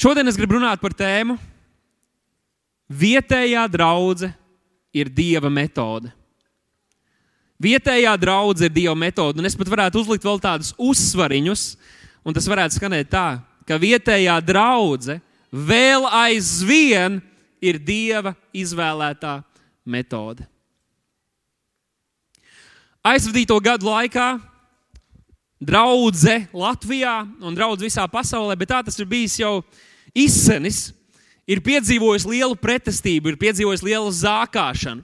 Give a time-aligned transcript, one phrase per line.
[0.00, 1.34] Šodien es gribu runāt par tēmu.
[2.88, 4.32] Vietējā draudzene
[4.96, 6.08] ir dieva metode.
[7.60, 11.64] Vietējā draudzene ir dieva metode, un es pat varētu uzlikt vēl tādus uzsvariņus,
[12.24, 13.26] un tas varētu skanēt tā,
[13.68, 15.20] ka vietējā draudzene
[15.52, 17.20] vēl aizvien
[17.60, 19.42] ir dieva izvēlētā
[19.84, 20.48] metode.
[23.04, 24.30] Aizvadīto gadu laikā
[25.60, 29.58] draudzē Latvijā un draudzē visā pasaulē, bet tā tas ir bijis jau
[30.14, 30.90] izsenis,
[31.50, 35.02] ir piedzīvojis lielu pretestību, ir piedzīvojis lielu zākāšanu.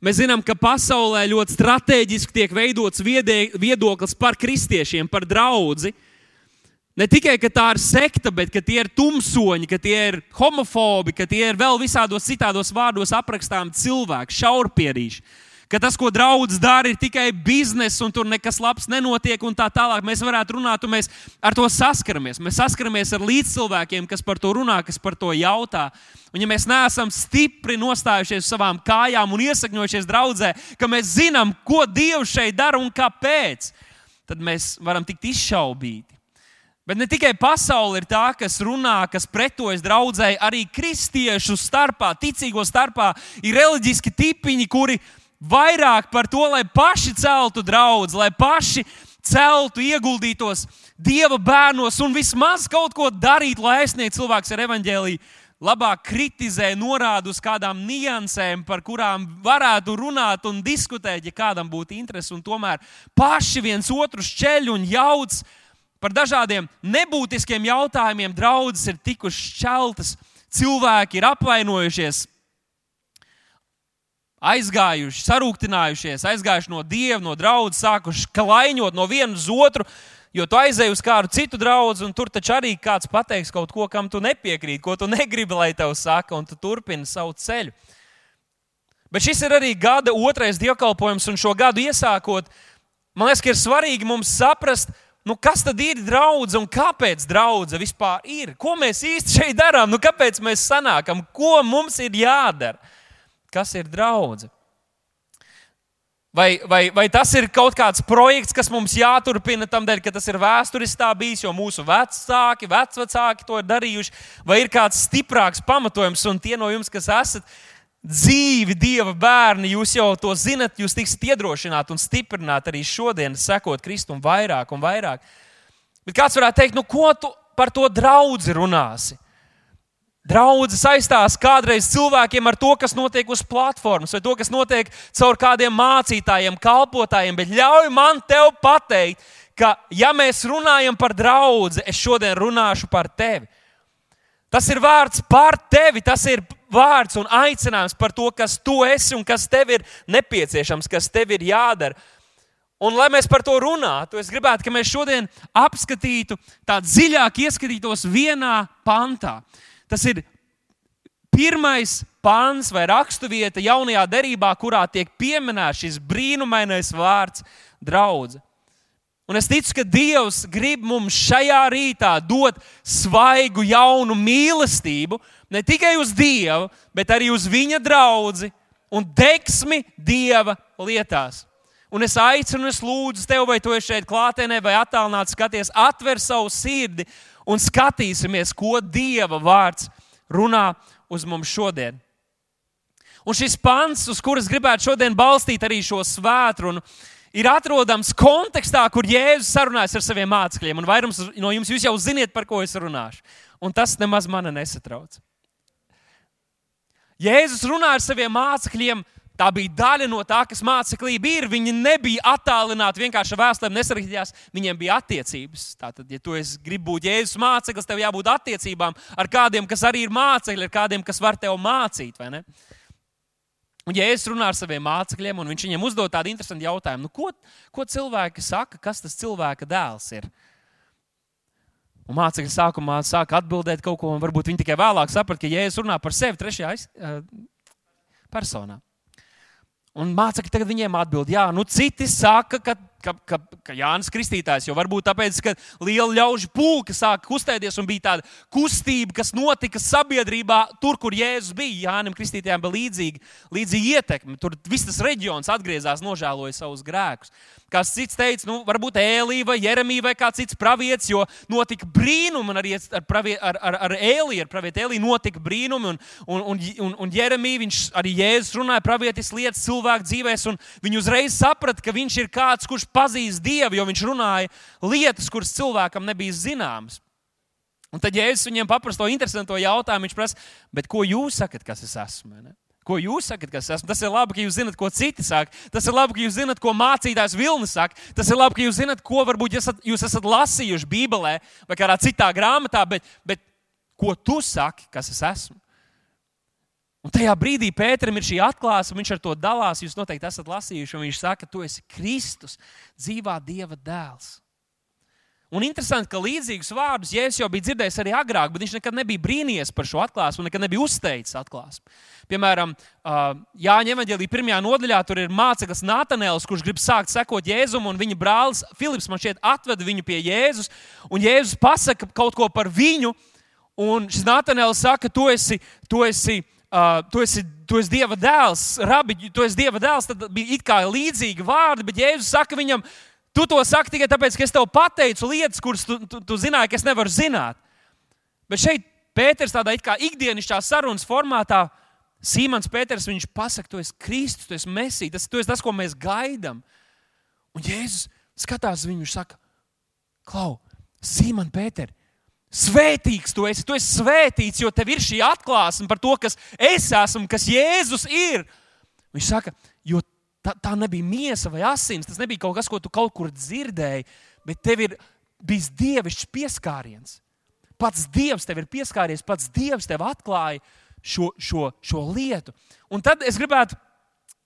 [0.00, 5.92] Mēs zinām, ka pasaulē ļoti strateģiski tiek veidots viedoklis par kristiešiem, par draugu.
[6.96, 11.44] Ne tikai tā ir sekta, bet tie ir tumsoņi, ka tie ir homofobi, ka tie
[11.50, 15.22] ir vēl visādos citādos vārdos aprakstāmi cilvēki, šaurpierīši
[15.70, 19.68] ka tas, ko draugs dara, ir tikai biznesa, un tur nekas labs nenotiek, un tā
[19.70, 20.02] tālāk.
[20.06, 22.42] Mēs varētu runāt, un mēs ar to saskaramies.
[22.42, 25.86] Mēs saskaramies ar līdzcilvēkiem, kas par to runā, kas par to jautā.
[26.34, 31.54] Un, ja mēs neesam stipri nostājušies uz savām kājām un iesakņojušies draudzē, ka mēs zinām,
[31.66, 33.70] ko Dievs šeit dara un kāpēc,
[34.26, 36.18] tad mēs varam tikt izšaubīti.
[36.90, 42.64] Bet ne tikai pasaule ir tā, kas runā, kas pretojas draudzēji, arī kristiešu starpā, ticīgo
[42.66, 43.12] starpā
[43.44, 44.96] ir reliģiski tipiņi, kuri
[45.40, 48.84] vairāk par to, lai paši celtu draugus, lai paši
[49.24, 50.66] celtu, ieguldītos
[51.00, 55.20] Dieva bērnos un vismaz kaut ko darītu, lai aizsniegtu cilvēks ar evaņģēlīju.
[55.60, 61.96] Labāk kritizē, norāda uz kādām niansēm, par kurām varētu runāt un diskutēt, ja kādam būtu
[61.98, 62.36] interese.
[62.44, 62.80] Tomēr
[63.16, 65.36] paši viens otru šķeļ un jauc
[66.00, 68.32] par dažādiem nebūtiskiem jautājumiem.
[68.36, 70.14] Draudzes ir tikušas šķeltas,
[70.48, 72.24] cilvēki ir apvainojušies,
[74.40, 79.84] aizgājuši, sarūktinājušies, aizgājuši no dieva, no drauga, sākuši klaiņot no viena uz otru.
[80.32, 83.88] Jo tu aizēji uz kādu citu draugu, un tur taču arī kāds pateiks kaut ko,
[83.90, 87.74] kam tu nepiekrīti, ko tu negribi, lai tev saka, un tu turpini savu ceļu.
[89.10, 92.46] Bet šis ir arī gada otrais dievkalpojums, un šo gadu iesākot,
[93.18, 94.94] man liekas, ka ir svarīgi mums saprast,
[95.26, 98.54] nu, kas tad ir draudzene un kāpēc draudzene vispār ir.
[98.54, 102.78] Ko mēs īsti šeit darām, nu, kāpēc mēs sanākam, ko mums ir jādara
[103.52, 104.52] kas ir draudzene.
[106.32, 110.28] Vai, vai, vai tas ir kaut kāds projekts, kas mums jāturpina tam dēļ, ka tas
[110.30, 114.14] ir vēsturiski tā bijis, jo mūsu vecāki, vecvecāki to ir darījuši,
[114.46, 117.56] vai ir kāds stiprāks pamatojums, un tie no jums, kas esat
[118.06, 123.82] dzīvi Dieva bērni, jūs jau to zinat, jūs tiksiet iedrošināti un stiprināti arī šodien, sekot
[123.82, 125.26] Kristum vairāk un vairāk.
[126.06, 129.18] Bet kāds varētu teikt, nu ko tu par to draugu runāsi?
[130.30, 135.38] Draudzes saistās kādreiz cilvēkiem ar to, kas notiek uz platformas, vai to, kas notiek caur
[135.40, 137.34] kādiem mācītājiem, kalpotājiem.
[137.40, 139.24] Bet ļauj man te pateikt,
[139.58, 143.48] ka, ja mēs runājam par draugu, es šodien runāšu par tevi.
[144.50, 149.14] Tas ir vārds par tevi, tas ir vārds un aicinājums par to, kas tu esi
[149.14, 151.98] un kas tev ir nepieciešams, kas tev ir jādara.
[152.80, 155.26] Un, lai mēs par to runātu, es gribētu, lai mēs šodien
[155.58, 159.40] apskatītu, tā dziļāk ieskatītos vienā pantā.
[159.90, 160.22] Tas ir
[161.34, 167.44] pirmais pāns vai raksturvieta jaunajā derībā, kurā tiek pieminēts šis brīnumainais vārds
[167.82, 168.44] draudzene.
[169.30, 175.20] Un es ticu, ka Dievs grib mums šajā rītā dot svaigu, jaunu mīlestību
[175.54, 178.50] ne tikai uz Dievu, bet arī uz Viņa draugu
[178.90, 181.44] un deksmi Dieva lietās.
[181.94, 186.18] Un es aicinu, es lūdzu tevi, vai tu esi šeit klātienē, vai attālināti skaties, atver
[186.22, 187.06] savu sirdi
[187.50, 189.90] un skatīsimies, ko Dieva vārds
[190.30, 190.70] runā
[191.10, 191.98] uz mums šodien.
[193.26, 196.80] Un šis pants, uz kuras gribētu šodien balstīt arī šo svētkrunu,
[197.36, 200.80] ir atrodams kontekstā, kur Jēzus sarunājas ar saviem mācekļiem.
[200.80, 203.20] Un vairums no jums jau ziniet, par ko es runāšu.
[203.60, 205.20] Un tas nemaz mani nesatrauc.
[207.20, 209.04] Jēzus runā ar saviem mācekļiem
[209.40, 211.46] Tā bija daļa no tā, kas māceklība ir.
[211.48, 215.62] Viņi nebija attālināti vienkārši vēstulēm, nesarakstījās, viņiem bija attiecības.
[215.80, 220.12] Tātad, ja tu gribi būt Jēzus māceklis, tev jābūt attiecībām ar kādiem, kas arī ir
[220.12, 222.20] mācekļi, ar kādiem, kas var tev mācīt.
[223.88, 227.30] Un Jēzus runā ar saviem mācekļiem, un viņš viņiem uzdod tādu interesantu jautājumu, nu, ko,
[227.72, 230.28] ko cilvēki saka, kas tas cilvēka dēls ir.
[232.10, 235.80] Un mācekļi sākumā sāka atbildēt kaut ko, un varbūt viņi tikai vēlāk saprata, ka Jēzus
[235.80, 237.18] runā par sevi trešajā uh,
[238.28, 238.82] personā.
[239.98, 244.68] Un mācekļi tagad viņiem atbild, jā, nu citi saka, ka ka, ka, ka Jānis Kristītājs,
[244.68, 245.54] jo varbūt tāpēc, ka
[245.84, 251.54] liela ļaužu pulka sāka kustēties un bija tāda kustība, kas notika sabiedrībā, tur, kur Jēzus
[251.56, 251.90] bija.
[251.90, 253.22] Jānim Kristītājam bija līdzīga,
[253.54, 254.36] līdzīga ietekme.
[254.40, 257.32] Tur viss tas reģions atgriezās, nožēloja savus grēkus.
[257.70, 262.56] Kāds cits teica, nu, varbūt Ēlija vai Jeremija vai kāds cits pravietis, jo notika brīnumi
[262.58, 265.92] arī ar, pravie, ar, ar, ar Ēliju, ar pravietu Ēliju notika brīnumi.
[265.92, 270.58] Un, un, un, un, un Jeremija, viņš arī Jēzus runāja pravietis lietas cilvēku dzīvēs, un
[270.82, 274.50] viņi uzreiz saprata, ka viņš ir kāds, kurš pazīst Dievu, jo viņš runāja
[274.82, 277.00] lietas, kuras cilvēkam nebija zināmas.
[277.90, 280.06] Un tad Jēzus viņiem paprasta to interesantu jautājumu.
[280.06, 282.36] Viņš prasa, ko jūs sakat, kas es esmu?
[282.38, 282.54] Ne?
[282.86, 283.88] Ko jūs sakat, kas esmu?
[283.90, 285.52] Tas ir labi, ka jūs zinat, ko citi saka.
[285.74, 287.98] Tas ir labi, ka jūs zinat, ko mācītājs Vilnis saka.
[288.16, 291.34] Tas ir labi, ka jūs zinat, ko varbūt esat, jūs esat lasījuši Bībelē
[291.66, 293.42] vai kādā citā grāmatā, bet, bet
[294.00, 295.58] ko tu saki, kas es esmu?
[297.00, 299.80] Un tajā brīdī Pēterim ir šī atklāsme, viņš ar to dalās.
[299.80, 302.58] Jūs noteikti esat lasījuši, un viņš saka, tu esi Kristus,
[303.00, 304.36] dzīvā Dieva dēls.
[305.50, 309.18] Un interesanti, ka līdzīgus vārdus Jēzus jau bija dzirdējis arī agrāk, bet viņš nekad nebija
[309.24, 311.90] brīnījies par šo atklāsmu, nekad nebija uzteicis atklāsmu.
[312.30, 312.76] Piemēram,
[313.58, 318.18] Jāņa Evangelija pirmajā nodaļā tur ir māceklis Natanēls, kurš grib sākt sekot Jēzum, un viņa
[318.20, 320.70] brālis Filips man šķiet atveda viņu pie Jēzus,
[321.10, 323.10] un Jēzus pasaka kaut ko par viņu,
[323.74, 325.58] un šis Natanēls saka, tu esi,
[325.90, 330.06] tu esi Uh, tu, esi, tu esi Dieva dēls, rabi, tu esi Dieva dēls.
[330.06, 332.84] Tad bija it kā līdzīgi vārdi, bet Jēzus saka viņam,
[333.30, 336.72] Tu to saki tikai tāpēc, ka es tev pateicu lietas, kuras tu, tu, tu zināji,
[336.72, 337.58] ka es nevaru zināt.
[338.50, 341.68] Bet šeit Pēters tādā it kā ikdienišķā sarunas formātā,
[342.22, 345.72] Sīmans Pēters, viņš pasaka, tu esi Kristus, tu esi Mesija, tas, tu esi tas, ko
[345.74, 346.60] mēs gaidām.
[347.56, 349.38] Un Jēzus skatās viņu un saka,
[350.28, 350.58] Klau,
[351.02, 351.94] Sīman Pēter,
[352.50, 356.88] svētīgs tu esi, tu esi svētīts, jo tev ir šī atklāsme par to, kas es
[356.90, 358.46] esmu, kas Jēzus ir.
[359.14, 359.54] Viņš saka,
[359.86, 360.02] jo
[360.40, 364.06] Tā, tā nebija miesa vai asins, tas nebija kaut kas, ko tu kaut kur dzirdēji,
[364.48, 364.94] bet tev ir
[365.44, 367.18] bijis dievišķs pieskāriens.
[367.80, 370.60] Pats Dievs tev ir pieskāries, pats Dievs tev atklāja
[371.04, 372.54] šo, šo, šo lietu.
[372.92, 373.76] Un tad es gribētu,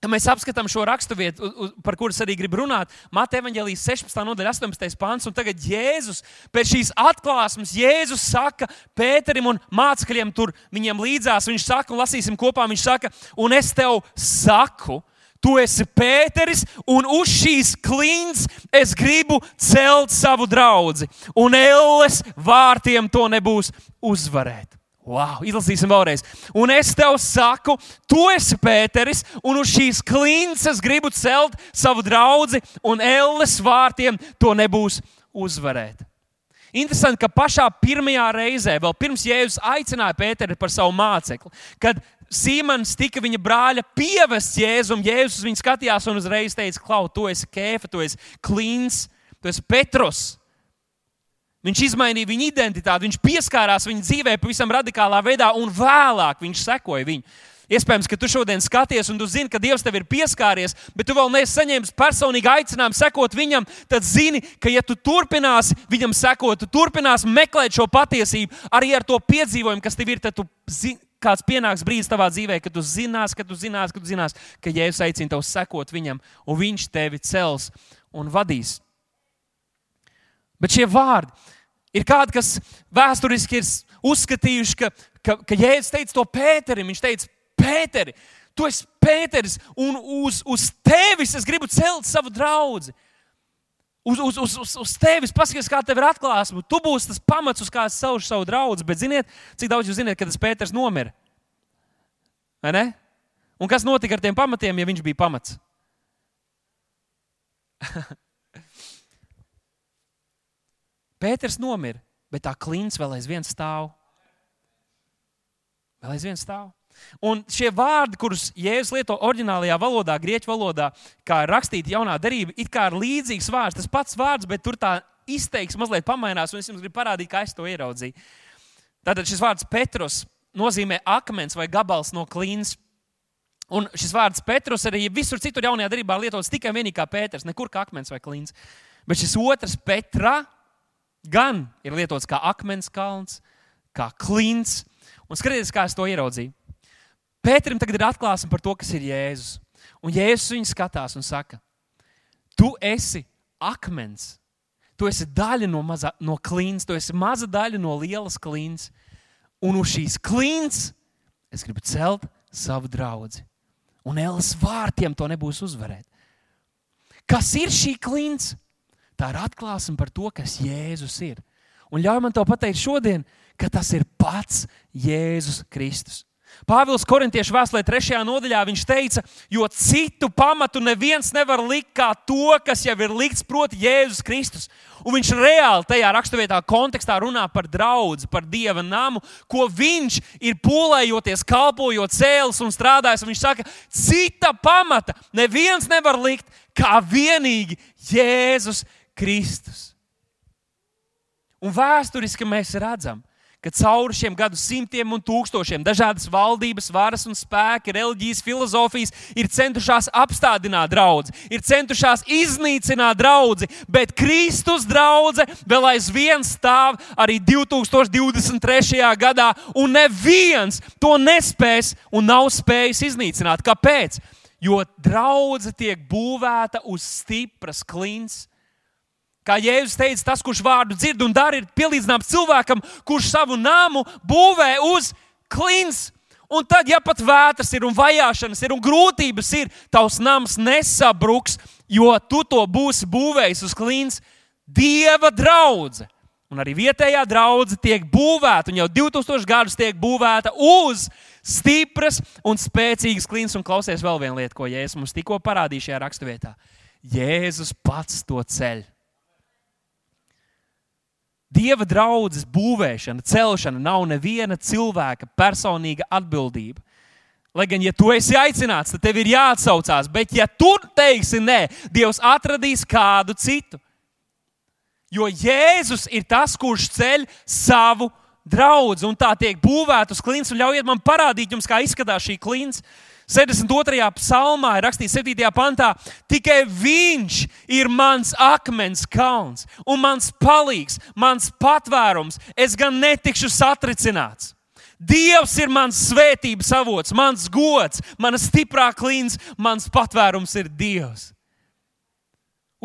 [0.03, 1.49] ja mēs apskatām šo raksturvietu,
[1.85, 4.21] par kuras arī gribu runāt, Mateja Evangelijas 16.
[4.27, 4.97] nodaļa, 18.
[5.01, 5.27] pāns.
[5.35, 6.21] Tagad Jēzus
[6.53, 11.49] pēc šīs atklāsmes, Jēzus saka Pēterim un mācekļiem tur viņiem līdzās.
[11.49, 13.11] Viņš saka, un lasīsim kopā, viņš saka,
[13.41, 15.01] un es tev saku,
[15.45, 21.05] Tu esi Pēteris, un uz šīs klints es gribu celt savu draugu.
[21.37, 23.69] Un elles vārtiem to nebūs
[24.01, 24.73] uzvarēt.
[25.05, 26.23] Wow, izlasīsim vēlreiz.
[26.57, 27.75] Un es tev saku,
[28.09, 34.17] tu esi Pēteris, un uz šīs klints es gribu celt savu draugu, un elles vārtiem
[34.41, 34.97] to nebūs
[35.29, 36.01] uzvarēt.
[36.75, 42.01] Interesanti, ka pašā pirmajā reizē, vēl pirms Jēzus aicināja Pēteri par savu mācekli, kad
[42.33, 45.03] Sīmans tika viņa brāļa pievests Jēzum.
[45.05, 49.05] Jēzus viņu skatījās un uzreiz teica, Klau, tu esi Kēfa, tu esi Klīns,
[49.37, 50.23] tu esi Petros.
[51.65, 57.07] Viņš izmainīja viņa identitāti, viņš pieskārās viņa dzīvē pavisam radikālā veidā, un vēlāk viņš sekoja
[57.07, 57.25] viņu.
[57.65, 61.15] Iespējams, ka tu šodien skaties, un tu zini, ka Dievs tev ir pieskāries, bet tu
[61.17, 63.65] vēl neesi saņēmis personīgi aicinājumu sekot viņam.
[63.89, 69.07] Tad zini, ka, ja tu turpināsi viņam sekot, tu turpināsi meklēt šo patiesību, arī ar
[69.07, 72.85] to piedzīvojumu, kas tev ir, tad tu zini, kāds pienāks brīdis tavā dzīvē, kad tu
[72.85, 76.85] zinās, ka tu zinās, ka tu zinās, ka Jēzus aicina tevi sekot viņam, un viņš
[76.93, 77.71] tevi cels
[78.13, 78.77] un vadīs.
[80.61, 81.33] Bet šie vārdi
[81.95, 82.55] ir kādi, kas
[82.93, 83.69] vēsturiski ir
[84.05, 84.91] uzskatījuši, ka,
[85.23, 86.91] ka, ka Jēzus teica to Pēterim.
[86.91, 88.15] Viņš teica, Pēteri,
[88.57, 92.91] tu esi Pēteris, un uz, uz tevis es gribu celt savu draugu
[94.05, 96.61] uz, uz, uz, uz, uz tevis, paskaties, kā tev ir atklāsme.
[96.69, 98.85] Tu būsi tas pamats, uz kā es saucu savu draugu.
[98.85, 99.25] Bet ziniet,
[99.57, 101.11] cik daudz jūs zināt, kad tas Pēters nomira?
[102.61, 102.85] Vai ne?
[103.61, 105.57] Un kas notika ar tiem pamatiem, ja viņš bija pamats?
[111.21, 113.91] Pēters nomira, bet tā klints vēl aizvien stāv.
[116.03, 116.71] Vēl aizvien stāv.
[117.23, 120.89] Un šie vārdi, kurus Jēzus lieto oriģinālajā valodā, grieķu valodā,
[121.27, 124.97] kā rakstīta jaunā darība, it kā ir līdzīgs vārds, tas pats vārds, bet tur tā
[125.27, 128.15] izteiksme mazliet pamainās, un es jums gribu parādīt, kā es to ieraudzīju.
[129.05, 130.23] Tātad šis vārds Petrus
[130.55, 132.75] nozīmē akmens vai gabals no klīnas.
[133.75, 137.69] Un šis vārds Petrus arī visur citur jaunajā darbā lietots tikai vienīgi kā Pēters, nekur
[137.73, 138.53] kā akmens vai klīns.
[139.09, 140.43] Bet šis otrs Petra
[141.31, 143.39] gan ir lietots kā akmens kalns,
[143.95, 144.83] kā klīns.
[145.29, 146.53] Un skatieties, kā es to ieraudzīju.
[147.45, 149.59] Pēterim tagad ir atklāsme par to, kas ir Jēzus.
[150.01, 151.59] Un Jēzus viņu skatās un saka,
[152.57, 153.23] tu esi
[153.61, 154.35] akmens.
[154.95, 158.87] Tu esi daļa no, maza, no klīnas, tu esi maza daļa no lielas klīnas.
[159.63, 160.87] Un uz šīs klīnas
[161.51, 162.23] es gribu celt
[162.55, 163.43] savu draugu.
[164.05, 166.05] Un Ēlas vārtiem to nebūs uzvarēt.
[167.25, 168.53] Kas ir šī klints?
[169.15, 171.41] Tā ir atklāsme par to, kas Jēzus ir.
[171.91, 173.23] Un ļauj man to pateikt šodien,
[173.55, 176.23] ka tas ir pats Jēzus Kristus.
[176.63, 178.21] Pāvils Korintiešu vēstulē, 3.
[178.23, 183.43] nodaļā, viņš teica, jo citu pamatu neviens nevar likt kā to, kas jau ir likts,
[183.43, 184.69] proti, Jēzus Kristus.
[185.03, 190.57] Un viņš reāli tajā raksturvietā kontekstā runā par draugu, par dieva namu, ko viņš ir
[190.63, 193.25] pūlējoties, kalpojot, cēlis un strādājis.
[193.25, 197.77] Un viņš saka, cita pamata neviens nevar likt kā vienīgi
[198.09, 199.93] Jēzus Kristus.
[201.63, 203.23] Un vēsturiski mēs redzam,
[203.65, 209.49] ka cauri šiem gadu simtiem un tūkstošiem dažādas valdības, varas un spēki, reliģijas, filozofijas ir
[209.49, 219.01] centušās apstādināt draugu, ir centušās iznīcināt draugu, bet Kristus draudzē vēl aizvien stāv arī 2023.
[219.17, 223.65] gadā, un neviens to nespēs un nav spējis iznīcināt.
[223.65, 224.21] Kāpēc?
[224.61, 228.45] Jo draudzene tiek būvēta uz stipras klints
[229.45, 234.01] Kā Jēzus teica, tas, kurš vārdu dzird un dara, ir pielīdzināms cilvēkam, kurš savu nāmu
[234.25, 235.11] būvē uz
[235.53, 236.09] klints.
[236.49, 241.59] Un tad, ja pat vētras ir un vajāšanas ir un grūtības ir, tavs nams nesabruks,
[241.89, 244.21] jo tu to būsi būvējis uz klints.
[244.65, 246.09] Dieva draudzene.
[246.53, 251.07] Un arī vietējā draudzene tiek būvēta, un jau 2000 gadus tiek būvēta uz
[251.45, 253.57] stipras un spēcīgas klints.
[253.57, 256.53] Un klausies vēl viena lieta, ko Jēzus mums tikko parādīja šajā raksturvietā.
[257.13, 258.85] Jēzus pats to ceļ.
[261.53, 266.81] Dieva draudzes būvēšana, celšana nav neviena cilvēka personīga atbildība.
[267.55, 270.09] Lai gan, ja tu esi aicināts, tad tev ir jāatsaucās.
[270.11, 271.61] Bet, ja tu teiksi nē,
[271.93, 273.79] Dievs atradīs kādu citu.
[275.13, 278.09] Jo Jēzus ir tas, kurš ceļ savu
[278.43, 280.51] draugu, un tā tiek būvēta uz klints.
[280.51, 282.83] Ļaujiet man parādīt jums, kā izskatās šī klints.
[283.27, 284.01] 72.
[284.19, 285.49] psalmā ir rakstīts 7.
[285.55, 285.91] pantā,
[286.29, 287.39] tikai viņš
[287.73, 292.39] ir mans akmens kalns un mans palīgs, mans patvērums.
[292.55, 294.53] Es gan netikšu satricināts.
[294.95, 301.34] Dievs ir mans svētības avots, mans gods, mana stiprā klīns, mans patvērums ir Dievs.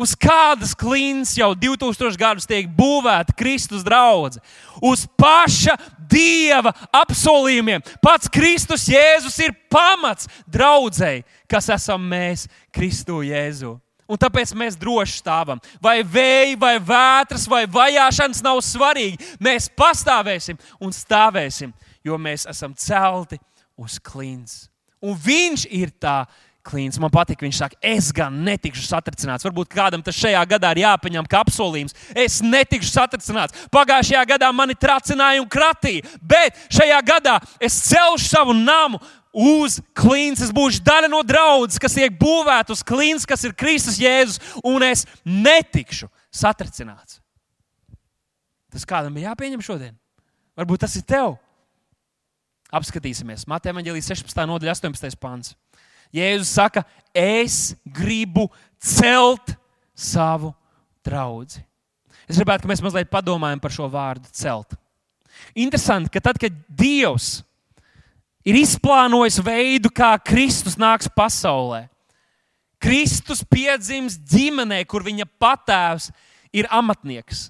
[0.01, 4.41] Uz kādas klints jau 2000 gadus tiek būvēta Kristus draudzene?
[4.81, 5.75] Uz paša
[6.11, 7.83] Dieva apsolījumiem.
[8.03, 13.77] Pats Kristus Jēzus ir pamats draudzēji, kas esam mēs Kristu Jēzu.
[14.11, 15.61] Un tāpēc mēs droši stāvam.
[15.79, 19.21] Vai vēja, vai vētras, vai vajāšanas nav svarīgi.
[19.39, 21.71] Mēs pastāvēsim un stāvēsim,
[22.03, 23.39] jo mēs esam celti
[23.79, 24.65] uz klints.
[25.01, 26.25] Un viņš ir tā
[26.65, 26.99] klīns.
[27.01, 29.45] Man patīk, viņš saka, es gan netikšu satricināts.
[29.47, 31.95] Varbūt kādam tas šajā gadā ir jāpaņem kā apsolījums.
[32.15, 33.67] Es netikšu satricināts.
[33.73, 39.01] Pagājušajā gadā mani tracināja un kratīja, bet šajā gadā es celšu savu namu.
[39.31, 43.95] Uz klīns es būšu daļa no draudzes, kas tiek būvēta uz klīns, kas ir Kristus
[44.01, 47.21] Jēzus, un es netikšu satricināts.
[48.71, 49.95] Tas kādam ir jāpieņem šodien?
[50.59, 51.37] Varbūt tas ir tev.
[52.71, 53.43] Apskatīsimies.
[53.51, 54.43] Mateja Vangelijas 16.
[54.47, 55.19] nodaļa, 18.
[55.19, 55.55] pāns.
[56.15, 56.83] Jēzus saka,
[57.15, 58.49] es gribu
[58.81, 59.55] celt
[59.95, 60.51] savu
[61.05, 61.61] draugu.
[62.29, 64.75] Es gribētu, lai mēs mazliet padomājam par šo vārdu celt.
[65.57, 67.41] Interesanti, ka tad, kad Dievs
[68.47, 71.87] ir izplānojis veidu, kā Kristus nāks pasaulē,
[72.81, 76.09] Kristus piedzims ģimenē, kur viņa patēvs
[76.55, 77.49] ir amatnieks.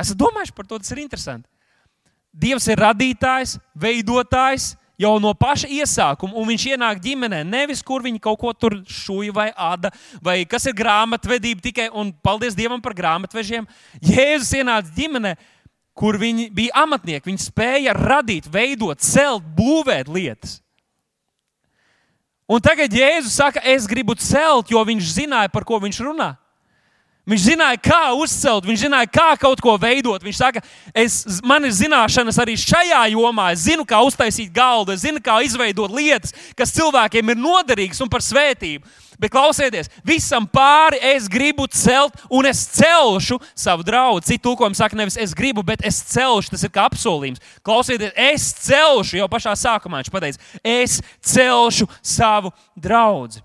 [0.00, 1.46] Esat domājuši par to, tas ir interesanti.
[2.34, 8.22] Dievs ir radītājs, veidotājs, jau no paša iesākuma, un viņš ienāk ģimenē, nevis kur viņi
[8.22, 9.90] kaut ko tur šūja vai āda,
[10.22, 13.66] vai kas ir grāmatvedība tikai, un paldies Dievam par grāmatvežiem.
[14.02, 15.34] Jēzus ienāca ģimenē,
[15.94, 20.60] kur viņi bija amatnieki, viņi spēja radīt, veidot, celt, būvēt lietas.
[22.50, 26.34] Un tagad Jēzus saka, es gribu celt, jo viņš zināja, par ko viņš runā.
[27.24, 30.20] Viņš zināja, kā uzcelt, viņš zināja, kā kaut ko veidot.
[30.20, 30.60] Viņš saka,
[30.92, 33.46] es, man ir zināšanas arī šajā jomā.
[33.54, 38.12] Es zinu, kā uztaisīt galdu, es zinu, kā izveidot lietas, kas cilvēkiem ir noderīgas un
[38.12, 38.84] par svētību.
[39.16, 44.20] Bet klausieties, visam pāri es gribu celt, un es celšu savu draugu.
[44.26, 46.52] Citu tulkojumu saka, nevis es gribu, bet es celšu.
[46.52, 47.40] Tas ir kā apsolījums.
[47.64, 50.02] Klausieties, es celšu jau pašā sākumā.
[50.02, 53.40] Viņš pateica, es celšu savu draugu.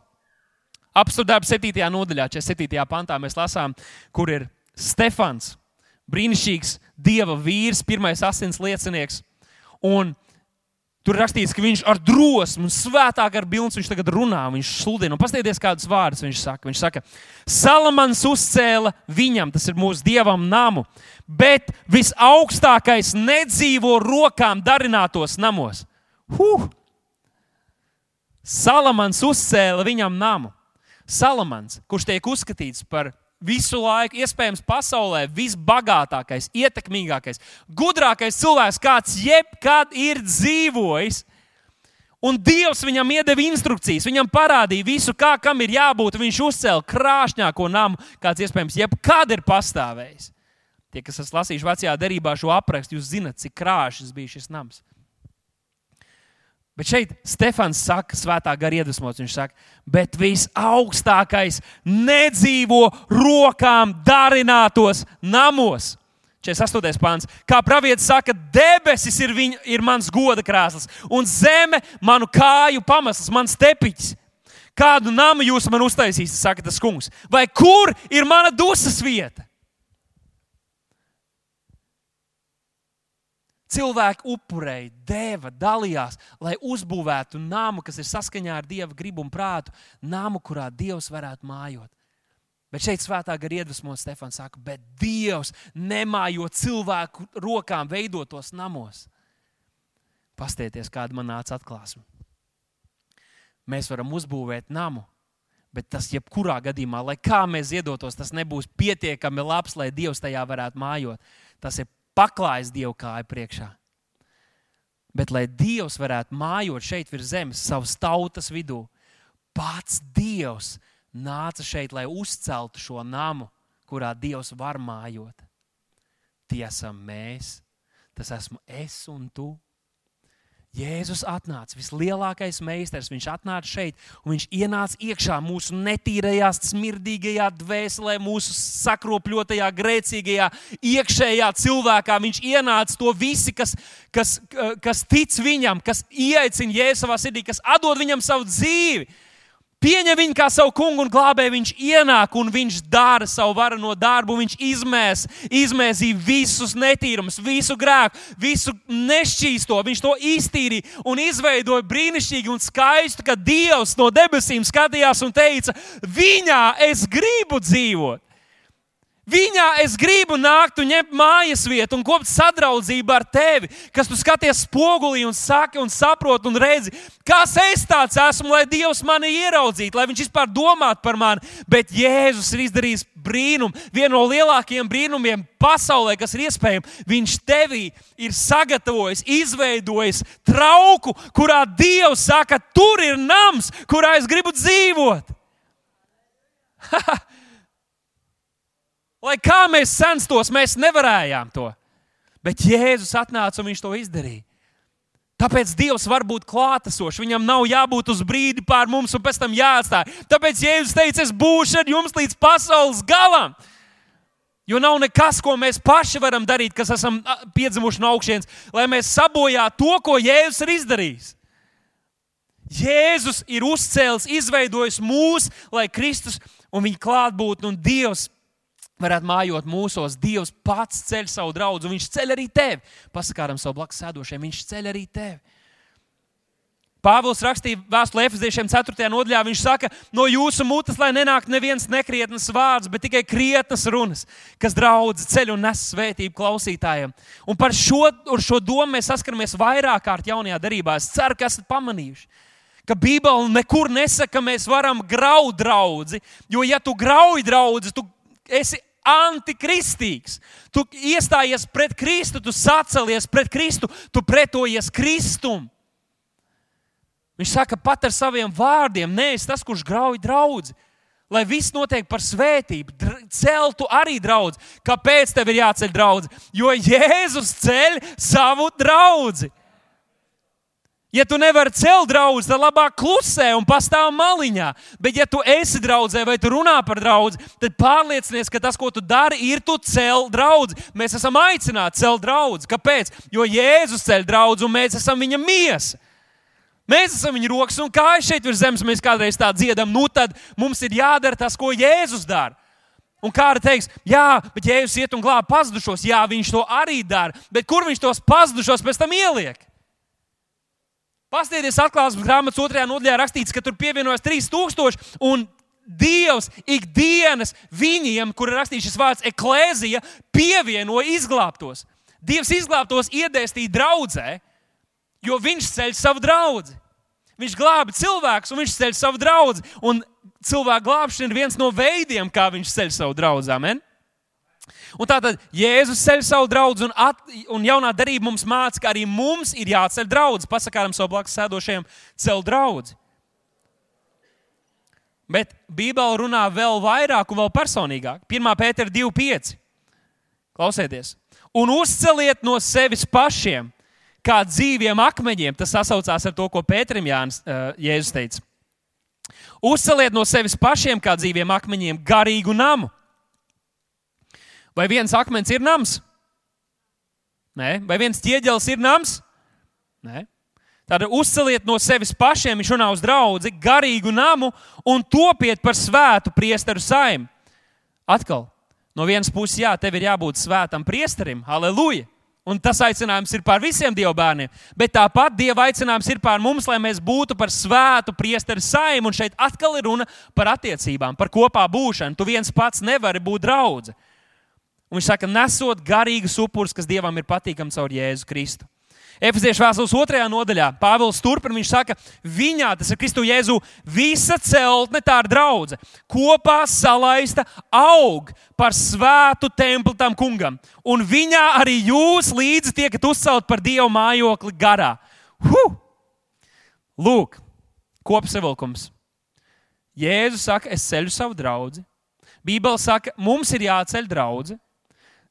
[0.99, 1.85] Apstudēta 7.
[1.93, 2.85] nodaļā, 47.
[2.89, 3.75] pantā mēs lasām,
[4.15, 5.53] kur ir Stefans,
[6.09, 9.21] brīnišķīgs dieva vīrs, pirmais asins liecinieks.
[9.85, 10.15] Un
[11.09, 15.17] Tur rakstīts, ka viņš ar drosmu un svētāk ar bildes viņš tagad runā, viņš sludina.
[15.17, 16.67] Paskatieties, kādus vārdus viņš saka.
[16.67, 17.01] Viņš saka,
[17.49, 20.83] Salamans uzcēla viņam, tas ir mūsu dievam, namu,
[21.25, 25.85] bet visaugstākais nedzīvo rokām darinātos namos.
[26.35, 26.67] Huh!
[28.43, 30.51] Salamans uzcēla viņam namu.
[31.09, 33.11] Salamans, kurš tiek uzskatīts par
[33.41, 37.39] visu laiku, iespējams, pasaulē visbagātākais, ietekmīgākais,
[37.71, 41.23] gudrākais cilvēks, kāds jebkad ir dzīvojis.
[42.19, 46.17] Un Dievs viņam iedeva instrukcijas, viņam parādīja visu, kā kam ir jābūt.
[46.19, 50.33] Viņš uzcēla krāšņāko namu, kāds iespējams jebkad ir pastāvējis.
[50.91, 54.81] Tie, kas esat lasījuši vecajā derībā šo aprakstu, jūs zinat, cik krāšņs bija šis nams.
[56.79, 59.19] Bet šeit Stefans saka, svētā gara iedvesmots.
[59.19, 65.97] Viņš saka, bet visaugstākais nedzīvo rokām darinātos namos.
[66.39, 66.95] 48.
[67.03, 67.27] pāns.
[67.43, 73.27] Kā pravietis saka, debesis ir, viņa, ir mans goda krēsls, un zeme manu kāju pamesls,
[73.27, 74.13] mans tepiķis.
[74.71, 77.11] Kādu namu jūs man uztaisīsiet, saka tas kungs?
[77.27, 79.48] Vai kur ir mana dusmas vieta?
[83.69, 89.73] Cilvēki upurēja, deva, dalījās, lai uzbūvētu namu, kas ir saskaņā ar Dieva gribu un prātu,
[90.01, 91.91] namu, kurā Dievs varētu mājot.
[92.73, 99.07] Bet šeit svētā gara iedvesmot Stefans saka, bet Dievs nemājo cilvēku rokām veidotos namos.
[100.37, 102.01] Pastieties, kāda man nāca atklāsme.
[103.69, 105.03] Mēs varam uzbūvēt namu,
[105.73, 110.41] bet tas jebkurā gadījumā, lai kā mēs ziedotos, tas nebūs pietiekami labs, lai Dievs tajā
[110.49, 111.21] varētu mājot.
[111.61, 113.69] Tas ir paklājis Dievu kāju priekšā.
[115.15, 118.83] Bet, lai Dievs varētu mājot šeit virs zemes, savas tautas vidū,
[119.57, 120.77] pats Dievs
[121.11, 123.49] nāca šeit, lai uzceltu šo namu,
[123.89, 125.45] kurā Dievs var mājot.
[126.49, 127.59] Tie esam mēs,
[128.17, 129.51] tas esmu es un tu.
[130.77, 133.09] Jēzus atnāca, vislielākais meistars.
[133.09, 140.51] Viņš atnāca šeit, un viņš ienāca iekšā mūsu netīrajā, smirdīgajā dvēselē, mūsu sakropļotajā, grēcīgajā,
[140.91, 142.19] iekšējā cilvēkā.
[142.27, 143.73] Viņš ienāca to visi, kas,
[144.13, 144.37] kas,
[144.83, 149.09] kas tic viņam, kas ieaicina Jēzu savā sirdī, kas atdod viņam savu dzīvi
[149.83, 151.53] pieņem viņu kā savu kungu un glābēju.
[151.55, 154.37] Viņš ienāk un viņš dara savu varano darbu.
[154.39, 159.81] Viņš izmēs, izmēsīja visus netīrumus, visu grēku, visu nešķīsto.
[159.89, 165.75] Viņš to iztīrīja un izveidoja brīnišķīgi un skaistu, ka Dievs no debesīm skatījās un teica:
[166.03, 168.28] Viņā es gribu dzīvot.
[169.29, 174.17] Viņā es gribu nākt un ņemt mājas vietu un kopt sadraudzību ar tevi, kas tu
[174.17, 176.93] skaties spogulī un saki un saproti un redzi,
[177.27, 181.45] kas es tāds esmu, lai Dievs mani ieraudzītu, lai Viņš vispār domātu par mani.
[181.69, 187.01] Bet Jēzus ir izdarījis brīnumu, vienu no lielākajiem brīnumiem pasaulē, kas ir iespējams.
[187.09, 187.85] Viņš tevī
[188.17, 195.35] ir sagatavojis, izveidojis trauku, kurā Dievs saka, tur ir nams, kurā es gribu dzīvot.
[199.23, 201.67] Lai kā mēs censtos, mēs nevarējām to.
[202.43, 204.43] Bet Jēzus atnāca un viņš to izdarīja.
[205.39, 207.21] Tāpēc Dievs var būt klātesošs.
[207.21, 210.11] Viņam nav jābūt uz brīdi pār mums un pēc tam jāatstāj.
[210.27, 213.55] Tāpēc Jēzus teica, es būšu ar jums līdz pasaules galam.
[214.69, 217.21] Jo nav nekas, ko mēs paši varam darīt, kas esam
[217.55, 221.29] piedzimuši no augšas, lai mēs sabojātu to, ko Jēzus ir izdarījis.
[222.69, 226.37] Jēzus ir uzcēlis, izveidojis mūs, lai Kristus
[226.69, 228.27] un viņa klātbūtne un Dievs
[229.01, 230.17] varētu mājot mūsos.
[230.19, 232.81] Dievs pats ceļ savu draugu, un Viņš ceļ arī tevi.
[233.15, 235.39] Pasakāram savu blakus sēdošiem, Viņš ceļ arī tevi.
[236.99, 239.07] Pāvils rakstīja vēstulē Efeziešiem 4.
[239.07, 239.39] nodaļā.
[239.47, 244.25] Viņš saka, no jūsu mutes, lai nenāk neviens nekrietnes vārds, bet tikai krietnas runas,
[244.59, 247.13] kas draudz ceļu un nes svētību klausītājiem.
[247.47, 248.09] Un par šo,
[248.43, 250.97] šo domu mēs saskaramies vairāk kārt jaunajā darbā.
[250.99, 252.27] Es ceru, ka esat pamanījuši
[252.89, 256.17] ka Bībele nekur nesaka, ka mēs varam graud draugu.
[256.49, 258.01] Jo, ja tu grauj draugu, tu
[258.49, 260.39] esi antikristīgs.
[260.73, 265.67] Tu iestājies pret Kristu, tu sacēlies pret Kristu, tu pretojies Kristum.
[267.39, 270.75] Viņš saka, pat ar saviem vārdiem, nē, es tas, kurš grauj draugu.
[271.29, 272.95] Lai viss notiek par svētību,
[273.29, 274.57] celtu arī draugu.
[274.85, 276.45] Kāpēc tev ir jāceļ draugs?
[276.57, 279.51] Jo Jēzus ceļ savu draugu.
[281.11, 284.67] Ja tu nevari celt draugu, tad labāk klusē un pastāv maliņā.
[285.01, 288.91] Bet, ja tu esi draudzē vai tu runā par draugu, tad pārliecinies, ka tas, ko
[288.93, 290.77] tu dari, ir tu cel draugu.
[290.93, 292.61] Mēs esam aicināti celt draugu.
[292.69, 293.09] Kāpēc?
[293.33, 295.97] Jo Jēzus ceļ draugu un mēs esam viņa miesa.
[296.89, 298.85] Mēs esam viņa rokas un kājas šeit virs zemes.
[298.85, 302.53] Mēs kādreiz tā dziedam, nu tad mums ir jādara tas, ko Jēzus dara.
[303.25, 307.33] Un kāda teiks, jā, bet Jēzus iet un glāb pazudušos, jā, viņš to arī dara.
[307.51, 309.57] Bet kur viņš tos pazudušos pēc tam ieliek?
[311.29, 315.45] Pastieties atklāsmes grāmatas otrajā nodaļā rakstīts, ka tur pievienojas 3000 un
[315.89, 321.81] Dievs ikdienas viņiem, kur ir rakstīts šis vārds eklēzija, pievienoja izglābtos.
[322.21, 324.35] Dievs izglābtos iedēstīja draudzē,
[325.25, 326.77] jo viņš ceļ savu draugu.
[327.39, 329.63] Viņš glābi cilvēkus, un viņš ceļ savu draugu.
[329.81, 330.03] Un
[330.45, 333.47] cilvēku glābšana ir viens no veidiem, kā viņš ceļ savu draugu.
[333.55, 333.81] Amen.
[334.97, 337.19] Un tātad Jēzus ceļ savu draugu, un, at,
[337.51, 340.49] un jaunā darība mums māca, ka arī mums ir jāceļ draugs.
[340.49, 341.85] Pasakām savu blakus sēdošajiem,
[342.17, 342.95] cel draugu.
[345.29, 348.23] Bet Bībele runā vēl vairāk un vēl personīgāk.
[348.25, 348.53] 1.
[348.57, 349.53] pētera 2,5.
[350.57, 351.13] Klausieties!
[351.53, 353.69] Un uzceliet no sevis pašiem,
[354.25, 355.55] kā dzīviem akmeņiem.
[355.57, 358.41] Tas sasaucās ar to, ko Pēterim Jānis uh, Jēzus teica.
[359.61, 362.89] Uzceliet no sevis pašiem, kā dzīviem akmeņiem, garīgu namu.
[364.79, 365.97] Vai viens akmens ir nams?
[367.59, 369.17] Nē, vai viens ķieģelis ir nams?
[370.05, 370.23] Nē.
[370.87, 374.53] Tātad uzceliet no sevis pašiem, viņš runā uz draugu, garīgu namu
[374.87, 377.27] un topiet par svētu priesteru saimnu.
[378.09, 378.47] Atkal,
[378.97, 382.07] no vienas puses, jā, tev ir jābūt svētam priesterim, aleluja!
[382.49, 384.49] Un tas aicinājums ir pār visiem Dieva bērniem.
[384.73, 389.11] Bet tāpat Dieva aicinājums ir pār mums, lai mēs būtu par svētu priesteru saimnu.
[389.11, 392.17] Un šeit atkal ir runa par attiecībām, par kopā būšanu.
[392.17, 393.93] Tu viens pats nevari būt draugs.
[394.89, 398.65] Un viņš saka, nesot garīgus upurus, kas Dievam ir patīkams caur Jēzu Kristu.
[399.19, 401.57] Efeziešu vēstules otrajā nodaļā Pāvils turpina.
[401.57, 408.31] Viņš saka, viņā, tas ir Kristu Jēzu, visa celtne, tā ir draudzene, kopā salaista aug
[408.57, 410.55] par svētu templi tam kungam.
[410.87, 414.93] Un viņā arī jūs līdzi tiekat uzcelt par Dieva mājokli garā.
[415.43, 415.75] Huh!
[416.99, 417.37] Lūk,
[418.07, 418.87] kopsavilkums.
[419.99, 421.83] Jēzus saka, es ceļu savu draugu.
[422.43, 424.55] Bībele saka, mums ir jāceļ draugi.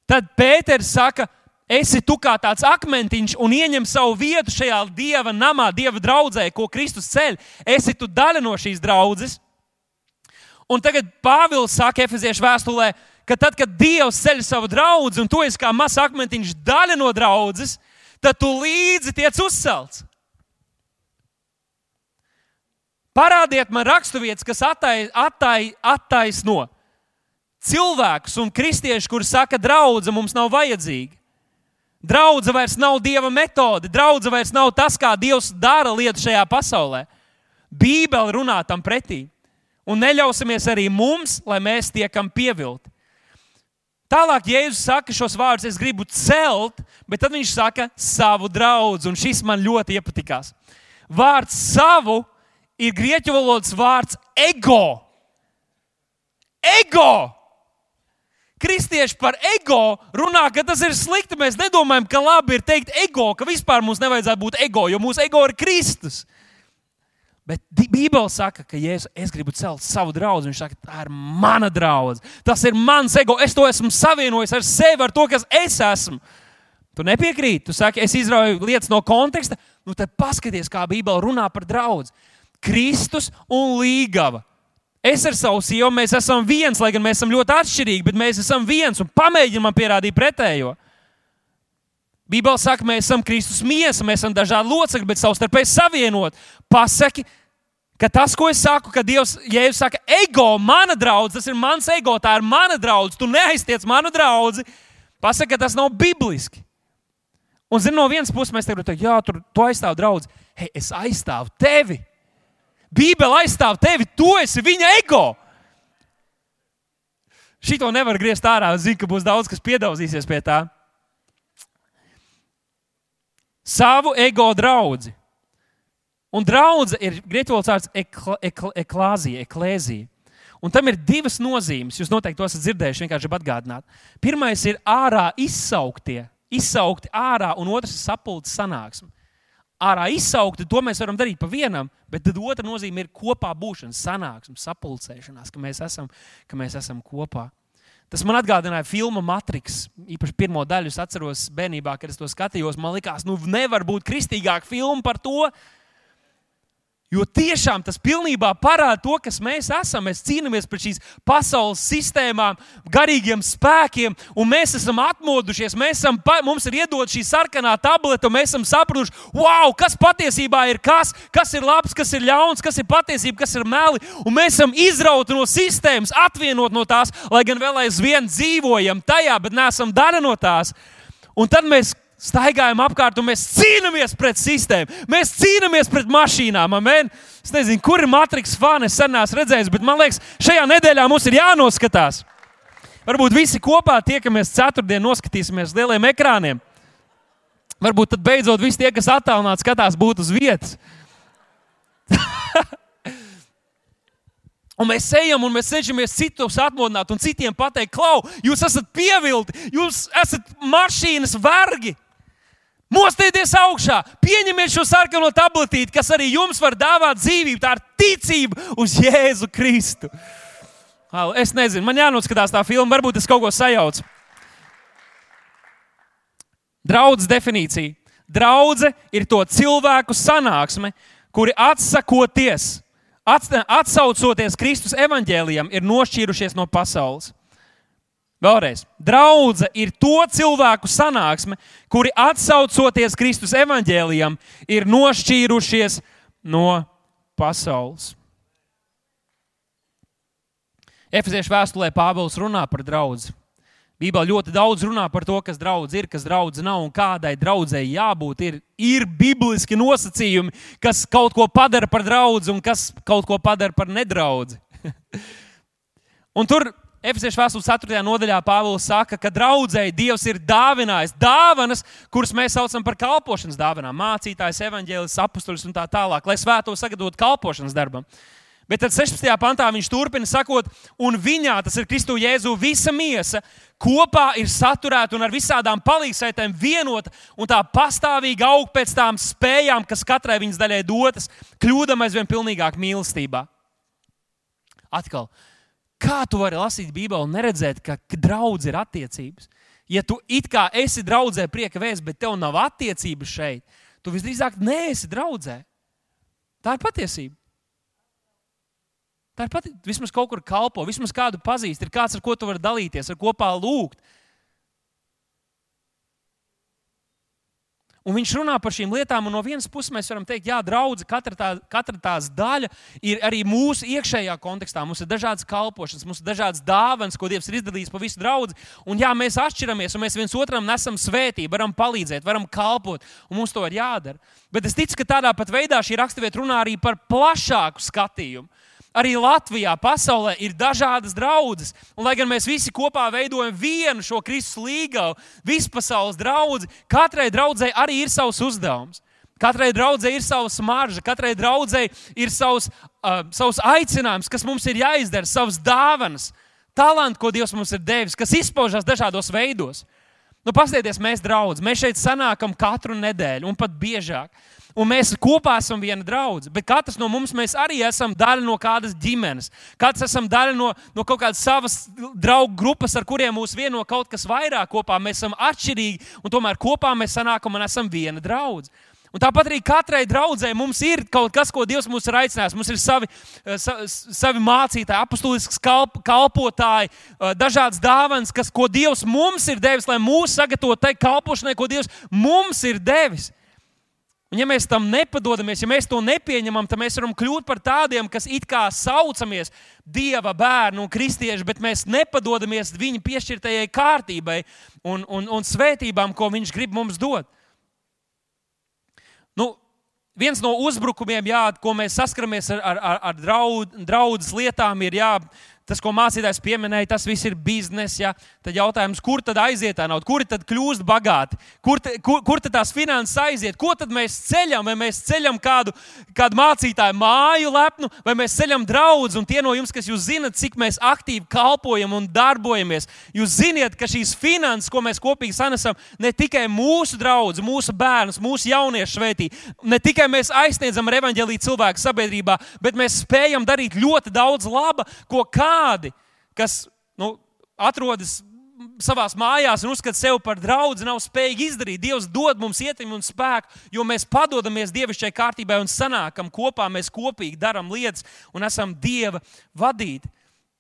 [0.09, 1.27] Tad Pēters saka,
[1.69, 6.65] esi tu kā tāds akmentiņš un ieņem savu vietu šajā dieva namā, dieva draudzē, ko
[6.73, 7.37] Kristus ceļ.
[7.69, 9.37] Esi tu daļa no šīs draudzes.
[10.69, 12.91] Un tagad Pāvils saka Efeziešu vēstulē,
[13.29, 17.09] ka tad, kad Dievs ceļ savu draugu, un tu esi kā mazs akmentiņš daļa no
[17.17, 17.77] draudzes,
[18.21, 20.05] tad tu līdzi tiec uzcelts.
[23.17, 26.69] Parādiet man raksturvietas, kas attai, attai, attaisno
[27.65, 31.19] cilvēkus un kristiešus, kuriem saka, draudzene mums nav vajadzīga.
[31.99, 37.03] Draudzība vairs nav dieva metode, draudzība vairs nav tas, kā Dievs dara lietu šajā pasaulē.
[37.69, 39.27] Bībele runā tam pretī.
[39.89, 42.91] Un neļausimies arī mums, lai mēs tiekam pievilti.
[44.09, 49.19] Tālāk Jēzus saka šos vārdus, es gribu celt, bet tad viņš saka savu draugu, un
[49.19, 50.55] šis man ļoti iepatikās.
[51.09, 52.23] Vārds savu
[52.81, 55.01] ir grieķu valodas vārds ego.
[56.63, 57.38] Ego!
[58.59, 61.39] Kristieši par ego runā, ka tas ir slikti.
[61.39, 65.23] Mēs nedomājam, ka labi ir teikt ego, ka vispār mums nevajadzētu būt ego, jo mūsu
[65.23, 66.25] ego ir Kristus.
[67.49, 70.51] Bet Bībele saka, ka Jēzus, es gribu celt savu draugu.
[70.51, 72.29] Viņš saka, tā ir mana draudzene.
[72.45, 73.39] Tas ir mans ego.
[73.41, 76.19] Es to esmu savienojis ar sevi, ar to, kas es esmu.
[76.93, 77.71] Tu nepiekrīti.
[77.71, 79.57] Tu saki, es izrauju lietas no konteksta.
[79.89, 82.11] Nu, tad paskaties, kā Bībele runā par draugu.
[82.61, 84.43] Kristus un līgava.
[85.09, 88.41] Es ar savu sievu mēs esam viens, lai gan mēs esam ļoti atšķirīgi, bet mēs
[88.43, 90.75] esam viens un pamēģinām man pierādīt pretējo.
[92.29, 96.37] Bībeli saka, mēs esam Kristus miesa, mēs esam dažādi locekļi, bet savstarpēji savienot.
[96.69, 97.25] Pasaki,
[97.97, 101.89] ka tas, ko es saku, ka Dievs, Jēzus saka, ego, mana draudzene, tas ir mans
[101.95, 104.67] ego, tā ir mana draudzene, tu neaiztiec manu draugu.
[105.25, 106.61] Pasaki, ka tas nav bibliski.
[107.73, 110.29] Un, zini, no vienas puses mēs teiktu, jā, tur tu aizstāv draugu.
[110.59, 112.01] Hei, es aizstāvu tevi!
[112.89, 115.37] Bībele aizstāv tevi, tu esi viņa ego.
[117.61, 118.71] Šito nevar griezt ārā.
[118.81, 120.63] Zinu, ka būs daudz, kas piedalīsies pie tā.
[123.67, 125.13] Savu ego draugu.
[126.33, 127.91] Un draudzene ir valodas vārds
[128.77, 130.07] eklāzija, eklēzija.
[130.65, 132.01] Un tam ir divas nozīmes.
[132.01, 133.85] Jūs noteikti to esat dzirdējuši, vienkārši atgādināt.
[134.21, 139.09] Pirmais ir ārā izsauktie, izsaukti ārā, un otrs ir sapulces sanāksme
[139.83, 143.95] ārā izsaukti, to mēs varam darīt pa vienam, bet tad otra nozīme ir kopā būšana,
[143.95, 146.11] sanāksme, sapulcēšanās, ka mēs esam,
[146.51, 147.49] ka mēs esam kopā.
[148.09, 149.83] Tas man atgādināja filmu Matrix.
[150.09, 152.79] Īpaši pirmo daļu es atceros bērnībā, kad es to skatījos.
[152.81, 155.51] Man liekas, nu nevar būt kristīgāka filma par to,
[157.09, 160.05] Jo tiešām tas pilnībā parāda to, kas mēs esam.
[160.05, 162.59] Mēs cīnāmies pret šīs pasaules sistēmām,
[162.93, 165.73] garīgiem spēkiem, un mēs esam atmodušies.
[165.81, 170.67] Mēs esam, mums ir iedota šī sarkanā tableta, un mēs esam sapratuši, wow, kas patiesībā
[170.69, 174.05] ir kas, kas ir labs, kas ir ļauns, kas ir patiesība, kas ir meli.
[174.27, 179.41] Un mēs esam izrauti no sistēmas, atvienot no tās, lai gan vēl aizvien dzīvojam tajā,
[179.47, 180.77] bet neesam daļa no tās.
[181.33, 185.05] Un tad mēs staigājam apkārt un mēs cīnāmies pret sistēmu.
[185.11, 186.75] Mēs cīnāmies pret mašīnām.
[186.79, 187.11] Amen.
[187.45, 191.07] Es nezinu, kur ir Matrix fani, es sen neesmu redzējis, bet man liekas, šajā nedēļā
[191.09, 192.25] mums ir jānoskatās.
[193.09, 196.59] Varbūt visi kopā tiekamies ceturtdien, noskatīsimies lieliem ekrāniem.
[197.81, 200.75] Varbūt tad beidzot visi tie, kas attālināti skatās, būtu uz vietas.
[204.79, 209.51] Un mēs ejam un mēs cenšamies citus atmodināt un citiem pateikt, klau, jūs esat pievilti,
[209.75, 211.97] jūs esat mašīnas vergi.
[212.89, 217.61] Mostieties augšā, pieņemiet šo sarkano tabletīti, kas arī jums var dāvāt dzīvību.
[217.61, 220.09] Tā ir ticība uz Jēzu Kristu.
[221.37, 224.05] Es nezinu, man jānoskatās tā filma, varbūt es kaut ko sajaucu.
[226.89, 227.93] Draudzes definīcija.
[228.29, 230.93] Draudze ir to cilvēku sanāksme,
[231.33, 232.79] kuri atsakoties,
[233.25, 237.35] atsaucoties Kristus evaņģēlijam, ir nošķīrušies no pasaules.
[238.39, 241.57] Vēlreiz, draudzene ir to cilvēku sanāksme,
[241.91, 244.37] kuri atsaucoties Kristus evaņģēlijam,
[244.71, 245.99] ir nošķīrušies
[246.47, 246.85] no
[247.39, 248.13] pasaules.
[251.11, 253.33] Efeziešu vēstulē Pāvils runā par draugu.
[253.99, 257.97] Bībelē ļoti daudz runā par to, kas draudz ir, kas draudz nav un kādai draudzēji
[257.97, 258.45] jābūt.
[258.47, 263.75] Ir, ir bibliski nosacījumi, kas kaut ko padara par draugu un kas kaut ko padara
[263.75, 264.61] par nedraudzi.
[266.39, 268.01] un tur Efesiešu vēstules 4.
[268.03, 273.95] nodaļā Pāvils saka, ka draudzēji Dievs ir dāvinājis dāvanas, kuras mēs saucam par kalpošanas dāvanām.
[273.95, 278.03] Mācītājs, evaņģēlis, apustulis un tā tālāk, lai svēto sagatavotu kalpošanas darbam.
[278.69, 279.31] Bet tad 16.
[279.39, 280.67] pantā viņš turpina sakot,
[280.99, 283.41] un viņā, tas ir Kristu Jēzu, visa miesa
[283.81, 289.87] kopā ir saturēta un ar visādām palīdzētēm vienota, un tā pastāvīgi aug pēc tām spējām,
[289.87, 291.31] kas katrai viņas daļai dotas,
[291.63, 293.47] kļūdam aizvien pilnīgāk mīlestībā.
[294.91, 295.31] Atkal,
[296.01, 299.49] kā tu vari lasīt Bībeli un neredzēt, ka draudz ir attiecības?
[299.89, 304.59] Ja tu it kā esi draudzē prieka vēsts, bet tev nav attiecības šeit, tu visdrīzāk
[304.61, 305.63] neesi draudzē.
[306.65, 307.35] Tā ir patiesība.
[309.39, 312.49] Tā ir pat, vismaz kaut kur kalpo, vismaz kādu pazīst, ir kāds, ar ko tu
[312.49, 314.01] vari dalīties, ar kopā lūgt.
[318.07, 321.05] Un viņš runā par šīm lietām, un no vienas puses mēs varam teikt, jā, draugi,
[321.09, 322.71] katra, tā, katra tās daļa
[323.05, 324.85] ir arī mūsu iekšējā kontekstā.
[324.87, 328.57] Mums ir dažādas kalpošanas, mums ir dažādas dāvanas, ko Dievs ir izdalījis pa visu draugu.
[328.89, 333.43] Un jā, mēs atšķiramies, un mēs viens otram nesam svētību, varam palīdzēt, varam kalpot, un
[333.43, 334.23] mums to ir jādara.
[334.55, 338.49] Bet es ticu, ka tādā pat veidā šī raksturvieta runā arī par plašāku skatījumu.
[338.97, 341.75] Arī Latvijā, pasaulē ir dažādas draudzes.
[341.95, 347.77] Un, lai gan mēs visi kopā veidojam vienu šo Kristus līgavu, vispasaules draugu, katrai draudzēji
[347.77, 349.03] arī ir savs uzdevums.
[349.39, 352.67] Katrai draudzēji ir savs marža, katrai draudzēji ir savs,
[353.05, 356.33] uh, savs aicinājums, kas mums ir jāizdara, savas dāvanas,
[356.75, 359.85] talanti, ko Dievs mums ir devis, kas izpaužas dažādos veidos.
[360.43, 364.33] Nu, Paskatieties, mēs draugi, mēs šeit sanākam katru nedēļu un pat biežāk
[364.79, 366.53] un mēs kopā esam viena draudzene.
[366.55, 369.51] Bet katrs no mums arī esam daļa no kādas ģimenes.
[369.81, 374.09] Katrs esam daļa no, no kaut kādas savas draugu grupas, ar kuriem mūs vieno kaut
[374.09, 375.01] kas vairāk kopā.
[375.03, 378.73] Mēs esam atšķirīgi, un tomēr kopā mēs sanākam un esam viena draudzene.
[379.09, 382.55] Un tāpat arī katrai draudzēji mums ir kaut kas, ko Dievs mums ir aicinājis.
[382.55, 388.69] Mums ir savi, eh, sa, savi mācītāji, apustulisks kalp, kalpotāji, eh, dažādas dāvanas, kas, ko
[388.69, 393.33] Dievs mums ir devis, lai mūs sagatavotu tai kalpošanai, ko Dievs mums ir devis.
[394.29, 398.11] Un, ja mēs tam nepadodamies, ja mēs to nepieņemam, tad mēs varam kļūt par tādiem,
[398.13, 399.49] kas it kā saucamies
[399.89, 404.43] Dieva bērnu un kristieši, bet mēs nepadodamies viņa piešķirtajai kārtībai
[404.85, 407.25] un, un, un svētībām, ko viņš grib mums dot.
[409.33, 409.55] Nu,
[410.13, 415.13] viens no uzbrukumiem, jā, ko mēs saskaramies ar, ar, ar draud, draudzes lietām, ir jā,
[415.69, 417.99] Tas, ko mācītājs pieminēja, tas viss ir biznesa.
[418.01, 418.11] Ja?
[418.45, 422.41] Tad jautājums, kur tad aiziet tā nauda, kuri tad kļūst bagāti, kur, te, kur, kur
[422.41, 425.75] tad tās finanses aiziet, ko tad mēs ceļam, vai mēs ceļam kādu,
[426.17, 429.19] kādu mācītāju māju lepnu, vai mēs ceļam draugus.
[429.21, 433.77] Un tie no jums, kas jūs zinat, cik mēs aktīvi kalpojam un darbojamies, jūs zināt,
[433.77, 438.97] ka šīs finanses, ko mēs kopīgi sanesam, ne tikai mūsu draugus, mūsu bērnus, mūsu jauniešu
[438.97, 439.29] svētī,
[439.61, 445.27] ne tikai mēs aizsniedzam evaņģēlīju cilvēku sabiedrībā, bet mēs spējam darīt ļoti daudz laba, ko
[445.29, 445.93] kā tādi,
[446.39, 446.67] kas
[446.99, 447.17] nu,
[447.59, 448.19] atrodas
[448.83, 451.83] savā mājās un uzskata sevi par draugu, nav spējīgi izdarīt.
[451.83, 456.91] Dievs dod mums ietekmi un spēku, jo mēs padodamies dievišķai kārtībai un sanākam kopā, mēs
[456.91, 459.23] kopīgi darām lietas un esam Dieva
[459.59, 460.11] vadīti.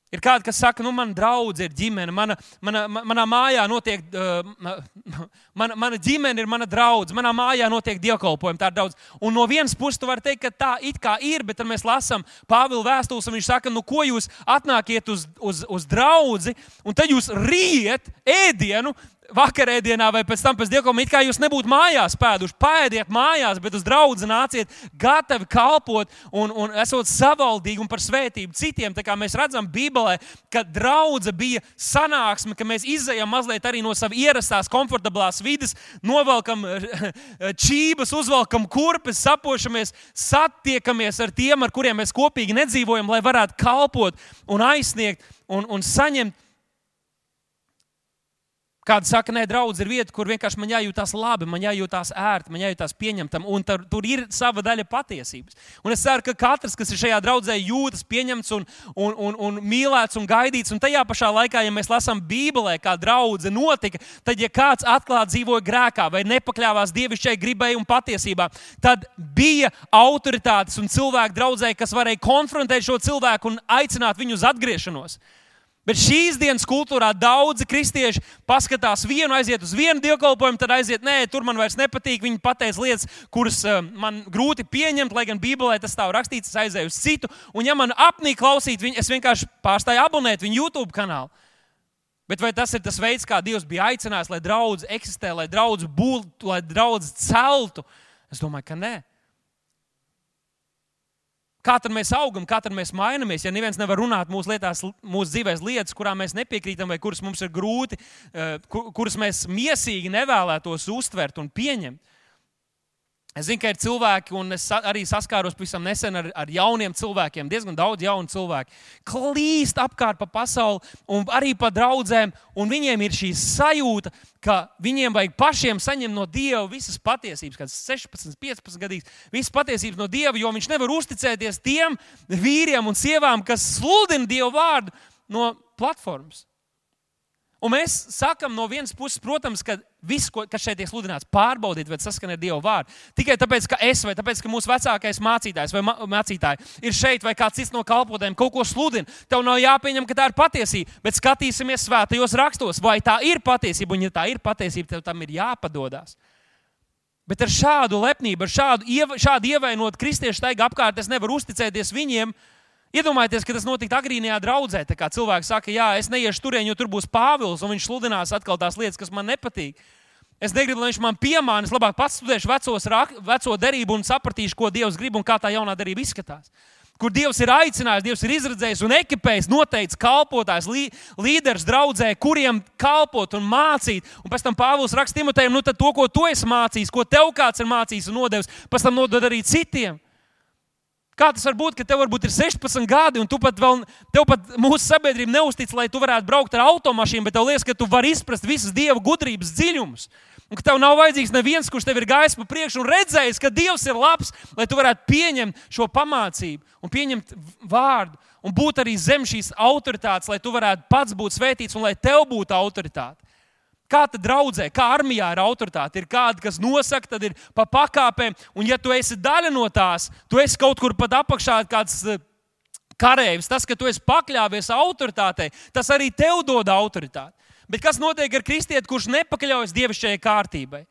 [0.08, 2.32] Ir kādi, kas saka, nu, man draugs ir ģimene, mana,
[2.64, 4.78] mana, manā mājā notiek, uh,
[5.52, 8.96] mana, mana ģimene ir mana draudzene, manā mājā notiek dievkalpojumi, tā ir daudz.
[9.20, 11.84] Un no vienas puses, tu vari teikt, ka tā it kā ir, bet tad mēs
[11.84, 16.56] lasām Pāvila vēstules, un viņš saka, nu, ko jūs atnākiet uz, uz, uz draugu,
[16.88, 18.96] un tad jūs rīet ēdienu
[19.34, 22.56] vakarēdienā vai pēc tam pēc dievkalpojuma, it kā jūs nebūtu mājās pēduši.
[22.60, 28.56] Pēdiet mājās, bet uz draugu nāciet gatavi kalpot un, un esot savaldīgi un par svētību
[28.56, 28.96] citiem.
[28.96, 30.16] Tā kā mēs redzam Bībelē,
[30.52, 36.64] ka draudze bija sanāksme, ka mēs izējām mazliet arī no savas ierastās, komfortablās vidas, novelkam
[37.66, 44.16] čības, uzvelkam kurpes, sapošamies, satiekamies ar tiem, ar kuriem mēs kopīgi nedzīvojam, lai varētu kalpot
[44.48, 46.47] un aizsniegt un, un saņemt
[48.88, 52.62] Kāda saka, nē, draugs ir vieta, kur vienkārši man jājūtas labi, man jājūtas ērti, man
[52.62, 55.58] jājūtas pieņemtam, un tur, tur ir sava daļa patiesības.
[55.84, 58.64] Un es ceru, ka katrs, kas ir šajā draudzē, jūtas pieņemts un,
[58.96, 60.72] un, un, un mīlēts un gaidīts.
[60.72, 65.34] Un tajā pašā laikā, ja mēs lasām Bībelē, kā draudzene notika, tad, ja kāds atklāti
[65.34, 68.48] dzīvoja grēkā vai nepakļāvās dievišķai gribai un patiesībā,
[68.80, 69.04] tad
[69.36, 75.20] bija autoritātes un cilvēki draudzē, kas varēja konfrontēt šo cilvēku un aicināt viņu uz atgriešanos.
[75.88, 81.22] Bet šīs dienas kultūrā daudzi kristieši paskatās vienu, aiziet uz vienu dievkalpojumu, tad aiziet, nē,
[81.32, 82.20] tur man vairs nepatīk.
[82.26, 86.60] Viņi pateica lietas, kuras uh, man grūti pieņemt, lai gan Bībelē tas stāv rakstīts, es
[86.60, 87.32] aizēju uz citu.
[87.54, 91.32] Un, ja man apnīk klausīt viņu, es vienkārši pārstāju abonēt viņu YouTube kanālu.
[92.28, 95.88] Bet vai tas ir tas veids, kā Dievs bija aicinājis, lai draugs eksistē, lai draugs
[95.88, 97.86] būtu, lai draugs celtu?
[98.28, 98.98] Es domāju, ka nē.
[101.66, 105.32] Kā tad mēs augam, kā tad mēs mainamies, ja neviens nevar runāt mūsu, lietās, mūsu
[105.34, 107.98] dzīvēs lietas, kurām mēs nepiekrītam, vai kuras mums ir grūti,
[108.32, 111.98] eh, kuras mēs mīsīgi nevēlētos uztvert un pieņemt?
[113.38, 117.46] Es zinu, ka ir cilvēki, un es arī saskāros pavisam nesen ar, ar jauniem cilvēkiem,
[117.46, 118.72] diezgan daudz jaunu cilvēku.
[119.06, 124.10] Klīst apkārt pa pasauli, un arī pa draugiem, un viņiem ir šī sajūta,
[124.42, 130.00] ka viņiem vajag pašiem saņemt no Dieva visas patiesības, kāds 16, 15 gadīgs, visas patiesības
[130.02, 131.94] no Dieva, jo viņš nevar uzticēties tiem
[132.26, 134.94] vīriem un sievām, kas sludina Dieva vārdu
[135.30, 136.42] no platformas.
[137.62, 141.88] Un mēs sakām no vienas puses, protams, ka viss, ko, kas šeit tiek sludināts, pārbaudīt,
[141.90, 142.94] vai saskan ar Dieva vārdu.
[143.18, 147.34] Tikai tāpēc, ka es vai tāpēc, ka mūsu vecākais mācītājs vai mācītāji ir šeit, vai
[147.38, 150.98] kāds cits no kalpotājiem kaut ko sludina, tev nav jāpieņem, ka tā ir patiesība.
[151.04, 153.96] Bet skatīsimies svētajos rakstos, vai tā ir patiesība.
[153.96, 156.14] Un, ja tā ir patiesība, tev tam ir jāpadodas.
[157.28, 162.32] Bet ar šādu lepnību, ar šādu, šādu ievainotu kristiešu taigu apkārt, es nevaru uzticēties viņiem.
[162.88, 164.80] Iedomājieties, ka tas notika agrīnajā draudzē.
[164.96, 168.56] Kā cilvēks saka, jā, es neiešu turien, jo tur būs Pāvils, un viņš sludinās atkal
[168.60, 169.76] tās lietas, kas man nepatīk.
[170.40, 172.88] Es negribu, lai viņš man piemāna, es labāk pats studēšu vecos,
[173.26, 176.48] veco derību un sapratīšu, ko Dievs grib un kā tā jaunā derība izskatās.
[176.98, 180.66] Kur Dievs ir aicinājis, Dievs ir izredzējis un ekipējis noteikts kalpotājs,
[181.18, 184.06] līderis draudzē, kuriem kalpot un mācīt.
[184.24, 187.30] Un pēc tam Pāvils raksta Timotejam, nu tad to, ko tu esi mācījis, ko tev
[187.36, 190.00] kāds ir mācījis un nodevis, pēc tam nodod arī citiem.
[191.18, 193.82] Kā tas var būt, ka tev varbūt ir 16 gadi, un tu pat vēl,
[194.14, 197.74] tev pat mūsu sabiedrība neuztic, lai tu varētu braukt ar automašīnu, bet tev liekas, ka
[197.74, 200.06] tu vari izprast visas dieva gudrības dziļumus.
[200.48, 203.50] Un ka tev nav vajadzīgs neviens, kurš tev ir gājis pa priekšu un redzējis, ka
[203.52, 207.34] Dievs ir labs, lai tu varētu pieņemt šo pamācību un pieņemt
[207.68, 211.92] vārdu un būt arī zem šīs autoritātes, lai tu varētu pats būt svētīts un lai
[211.98, 213.20] tev būtu autoritāte.
[213.88, 216.02] Kā tad draudzē, kā armijā ir autoritāte?
[216.02, 220.10] Ir kāda, kas nosaka, tad ir pa pakāpēm, un ja tu esi daļa no tās,
[220.28, 222.20] tu esi kaut kur pat apakšā, kāds eh,
[223.00, 223.48] karavīrs.
[223.48, 227.32] Tas, ka tu esi pakļāvies autoritātei, tas arī tev dod autoritāti.
[227.68, 230.84] Bet kas notiek ar kristieti, kurš nepakļaujas dievišķajai kārtībai?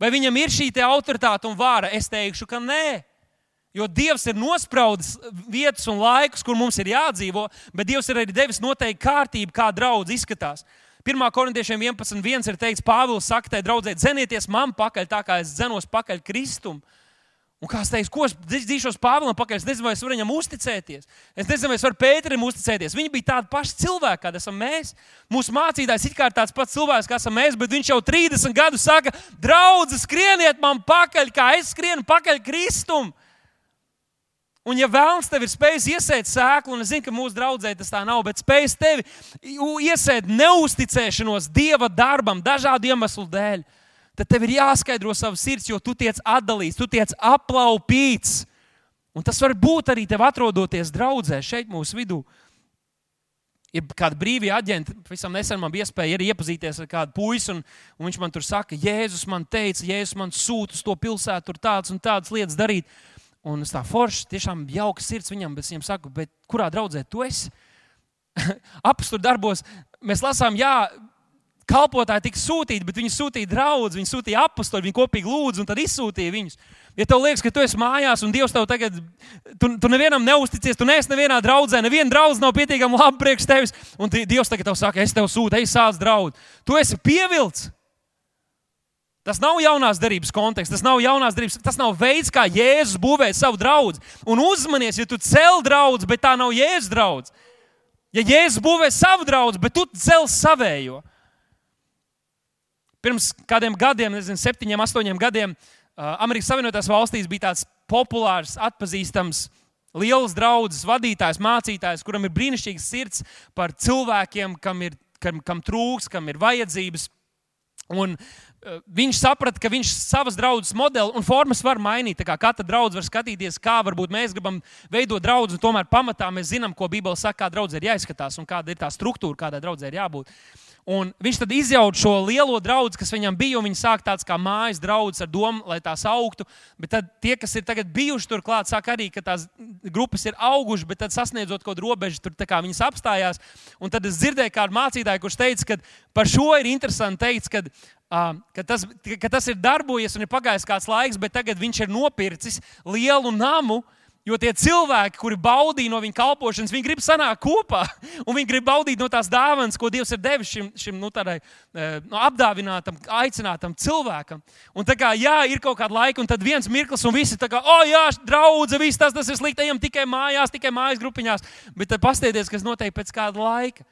[0.00, 1.92] Vai viņam ir šī autoritāte un vāra?
[1.92, 3.02] Es teikšu, ka nē.
[3.76, 5.16] Jo Dievs ir nospraudis
[5.48, 7.44] vietas un laikus, kur mums ir jādzīvo,
[7.76, 10.64] bet Dievs ir arī devis noteikti kārtību, kā draudz izskatās.
[11.08, 11.30] 1.
[11.32, 15.86] korintiešiem 11.1 ir teikts, Pāvils saka, tai draudzē, dzenieties man pakaļ, tā kā es dzenos
[15.88, 16.82] pakaļ Kristum.
[17.64, 19.56] Un kāds teiks, ko es dzīšos Pāvēlam pakaļ?
[19.56, 21.08] Es nezinu, vai es varu viņam uzticēties.
[21.32, 22.94] Es nezinu, vai es varu Pēterim uzticēties.
[22.94, 24.92] Viņi bija tādi paši cilvēki, kādi esam mēs.
[25.32, 29.14] Mūsu mācītājs ir tāds pats cilvēks, kā esam mēs, bet viņš jau 30 gadus saka,
[29.40, 33.08] draugi, skrieniet man pakaļ, kā es skrienu pakaļ Kristum.
[34.68, 37.88] Un, ja vēlams tev ir spējis iesēt sēklu, un es zinu, ka mūsu draudzē tas
[37.88, 39.04] tā nav, bet spējis tevi
[39.88, 43.62] iesēt neusticēšanos Dieva darbam dažādu iemeslu dēļ,
[44.18, 48.42] tad tev ir jāskaidro savs sirds, jo tu tiec atdalīts, tu tiec aplaupīts.
[49.16, 52.20] Un tas var būt arī tev atrodoties draudzē šeit mūsu vidū.
[53.72, 57.64] Ir kāda brīvā aģenta, pavisam nesen man bija iespēja iepazīties ar kādu puisi, un,
[57.96, 61.60] un viņš man tur saka, Jēzus man teica, Jēzus man sūta uz to pilsētu, tur
[61.60, 62.88] tādas un tādas lietas darīt.
[63.48, 66.12] Un es tā forši, tiešām jauka sirds viņam, bet es viņam saku,
[66.50, 67.52] kurā draudzē tu esi?
[68.90, 69.64] Apstur darbos
[70.04, 70.88] mēs lasām, jā,
[71.68, 75.80] kalpotāji tika sūtīti, bet viņi sūtīja draugus, viņi sūtīja apakstu, viņi kopīgi lūdzu un tad
[75.82, 76.58] izsūtīja viņus.
[76.98, 78.96] Ja tev liekas, ka tu esi mājās un Dievs tev tagad,
[79.60, 83.74] tu, tu nevienam neusticies, tu neesi nevienā draudzē, neviena draudzene nav pietiekami laba priekš tevis,
[84.00, 86.32] un Dievs tagad tev saka, es tev sūtu, ej, sāc draugu.
[86.66, 87.68] Tu esi pievilcis.
[89.26, 93.28] Tas nav jaunās darbības konteksts, tas nav jaunās darbības, tas nav veids, kā Jēzus būvē
[93.36, 93.98] savu draugu.
[94.28, 97.34] Un uzmanies, ja tu cel draugu, bet tā nav Jēzus draugs.
[98.14, 101.02] Ja Jēzus būvē savu draugu, bet tu cel savējo.
[103.04, 105.52] Pirms kādiem gadiem, nezinu, septiņiem, astoņiem gadiem,
[105.98, 109.48] Amerikas Savienotās valstīs bija tāds populārs, atpazīstams
[109.98, 113.22] liels draugs, vadītājs, mācītājs, kuram ir brīnišķīgs sirds
[113.56, 117.08] par cilvēkiem, kam, ir, kam, kam trūks, kam ir vajadzības.
[117.88, 118.32] Un uh,
[118.86, 122.24] viņš saprata, ka viņš savas draudzes modeli un formas var mainīt.
[122.26, 126.74] Katra draudzene var skatīties, kā varbūt mēs gribam veidot draugu, un tomēr pamatā mēs zinām,
[126.74, 130.00] ko Bībele saka, kā draudzē ir jāizskatās un kāda ir tā struktūra, kādai draudzē ir
[130.00, 130.32] jābūt.
[130.88, 134.38] Un viņš tad izjauca šo lielo draugu, kas viņam bija, un viņi sāk tāds kā
[134.40, 136.46] mājas draugs ar domu, lai tās augtu.
[136.80, 139.44] Bet tad tie, kas ir tagad bijuši tur klāt, saka arī, ka tās
[139.84, 143.42] grupas ir augušas, bet tad sasniedzot kaut kādu robežu, tur viņas apstājās.
[143.76, 145.78] Un tad es dzirdēju kādu mācītāju, kurš teica, ka
[146.16, 147.66] par šo ir interesanti teikt, ka
[148.08, 148.86] ka tas,
[149.20, 153.32] ka tas ir darbojies un ir pagājis kāds laiks, bet tagad viņš ir nopircis lielu
[153.36, 153.82] namu.
[154.28, 157.86] Jo tie cilvēki, kuri baudīja no viņa kalpošanas, viņi grib sanākt kopā
[158.26, 161.38] un viņi grib baudīt no tās dāvanas, ko Dievs ir devis šim, šim nu, tādai,
[161.72, 164.42] nu, apdāvinātam, aicinātam cilvēkam.
[164.76, 167.48] Un tā kā jā, ir kaut kāda laika, un tad viens mirklis, un visi tā
[167.48, 171.46] kā, oh, jā, draudzē, viss tas, tas ir slikti, ejam tikai mājās, tikai mājas grupiņās.
[171.78, 173.86] Bet tad pastieties, kas notiek pēc kāda laika.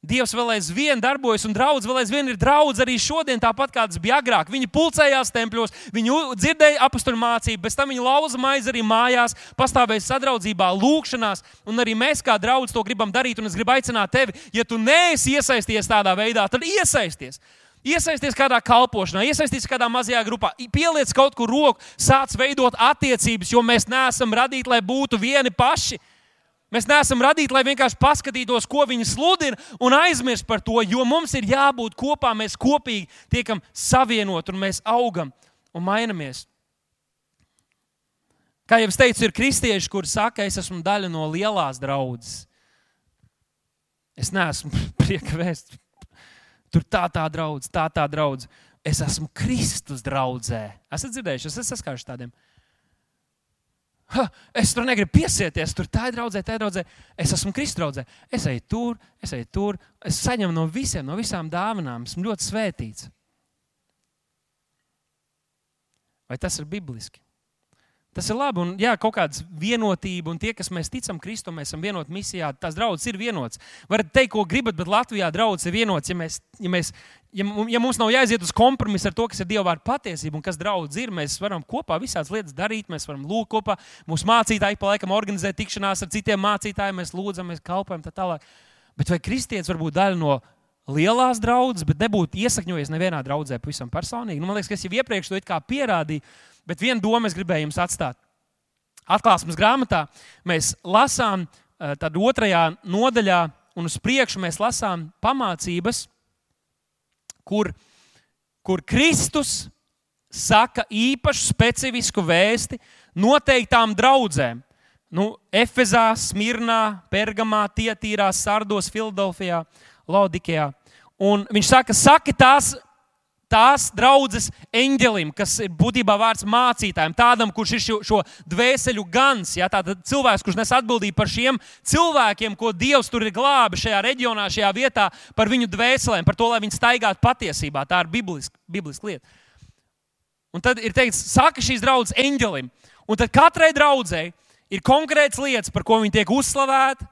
[0.00, 4.00] Dievs vēl aizvien darbojas, un draugs vēl aizvien ir draugs arī šodien, tāpat kā tas
[4.00, 4.48] bija agrāk.
[4.48, 10.06] Viņi pulcējās tempļos, viņi dzirdēja apakstu mācību, bez tam viņi lauza maizi arī mājās, pastāvēja
[10.06, 11.44] sadraudzībā, lūgšanās.
[11.68, 13.42] Un arī mēs, kā draugi, to gribam darīt.
[13.42, 17.36] Un es gribu aicināt tevi, ja tu neesi iesaisties tādā veidā, tad iesaisties.
[17.84, 23.60] Iesaisties kādā kalpošanā, iesaisties kādā mazajā grupā, pieliec kaut kur roku, sāc veidot attiecības, jo
[23.64, 26.00] mēs neesam radīti, lai būtu vieni paši.
[26.70, 31.34] Mēs neesam radīti, lai vienkārši paskatītos, ko viņi sludina, un aizmirst par to, jo mums
[31.34, 35.32] ir jābūt kopā, mēs kopīgi tiekam savienot, un mēs augam
[35.74, 36.44] un mainamies.
[38.70, 42.44] Kā jau es teicu, ir kristieši, kuri saka, es esmu daļa no lielās draudzes.
[44.14, 45.74] Es neesmu prieka vēst.
[46.70, 48.52] Tur tā tā draudzene, tā tā draudzene.
[48.86, 50.62] Es esmu Kristus draudzē.
[50.94, 52.30] Esat dzirdējuši, es esmu saskārušies tādiem.
[54.10, 54.24] Ha,
[54.58, 56.82] es tur negribu piesieties, tur tā ir draudzē, tā ir draudzē.
[57.14, 58.04] Es esmu Kristus draudzē.
[58.32, 59.78] Es eju tur, es eju tur.
[60.02, 62.08] Es saņemu no visiem, no visām dāvanām.
[62.10, 63.06] Esmu ļoti svētīts.
[66.30, 67.22] Vai tas ir bibliski?
[68.10, 71.68] Tas ir labi, un jā, kaut kāda vienotība, un tie, kas mēs ticam Kristum, mēs
[71.70, 73.60] esam vienoti misijā, tās draudzes ir vienotas.
[73.90, 76.10] Varat teikt, ko gribat, bet Latvijā draudzes ir vienotas.
[76.10, 76.90] Ja, mēs, ja, mēs,
[77.30, 80.42] ja, ja mums nav jāiziet uz kompromisu ar to, kas ir Dieva vārda patiesība un
[80.42, 83.78] kas draudzes ir, mēs varam kopā visādas lietas darīt, mēs varam lūgt kopā.
[84.10, 88.42] Mūsu mācītāji pa laikam organizē tikšanās ar citiem mācītājiem, mēs lūdzam, mēs kalpojam tā tālāk.
[88.98, 90.40] Bet vai kristietis var būt daļa no
[90.90, 94.42] lielās draudzes, bet nebūtu iesakņojies nevienā draudzē pavisam personīgi?
[94.42, 96.24] Nu, man liekas, ka es jau iepriekš to pierādīju
[96.66, 98.18] Bet vienu domu es gribēju jums atstāt.
[99.10, 100.04] Atklāsmes grāmatā
[100.46, 101.46] mēs lasām,
[101.80, 106.06] eh, tad otrajā nodaļā, un uz priekšu mēs lasām pamācības,
[107.44, 107.72] kur,
[108.62, 109.68] kur Kristus
[110.30, 112.78] saka īpašu specifisku vēsti
[113.18, 114.62] noteiktām draudzēm.
[115.10, 119.64] Nu, Efezā, Smirnā, Pergamā, Tietīrā, Sardos, Filadelfijā,
[120.06, 120.68] Laudikijā.
[121.18, 122.76] Un viņš saka, saki tās
[123.50, 129.56] tās draudzes eņģelim, kas ir būtībā vārds mācītājiem, tādam, kurš ir šo, šo dvēseli gans,
[129.58, 131.58] ja, cilvēks, kurš nes atbildību par šiem
[131.92, 136.50] cilvēkiem, ko Dievs tur ir glābis šajā reģionā, šajā vietā, par viņu dvēselēm, par to,
[136.52, 137.84] lai viņi staigātu patiesībā.
[137.90, 139.26] Tā ir bibliska, bibliska lieta.
[140.54, 142.70] Un tad ir teikts, saka šīs draudzes eņģelim,
[143.06, 144.32] un tad katrai draudzēji
[144.70, 147.06] ir konkrēts lietas, par ko viņi tiek uzslavēti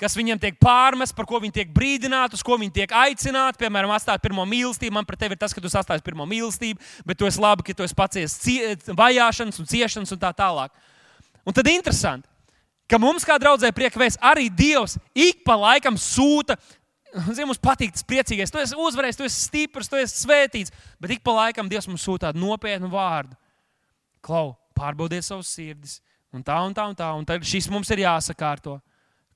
[0.00, 3.60] kas viņiem tiek pārmests, par ko viņi tiek brīdināti, uz ko viņi tiek aicināti.
[3.60, 4.94] Piemēram, atstāt pirmo mīlestību.
[4.96, 7.76] Man pret tevi ir tas, ka tu sastāji pirmo mīlestību, bet tu esi labi, ka
[7.76, 8.36] tu esi pacies
[8.88, 10.72] vajāšanas un ciešanas un tā tālāk.
[11.44, 12.28] Un tad interesanti,
[12.90, 16.58] ka mums kā draudzē prieka vēsts arī Dievs ik pa laikam sūta.
[17.10, 18.52] Zini, mums patīk tas priecīgais.
[18.54, 20.74] Tu esi uzvarējis, tu esi stiprs, tu esi svētīts.
[21.02, 23.34] Bet ik pa laikam Dievs mums sūta tādu nopietnu vārdu.
[24.22, 25.98] Klau, pārbaudiet savus sirdis.
[26.30, 27.08] Un tā, un tā, un tā.
[27.18, 28.78] Un tad šis mums ir jāsakārto.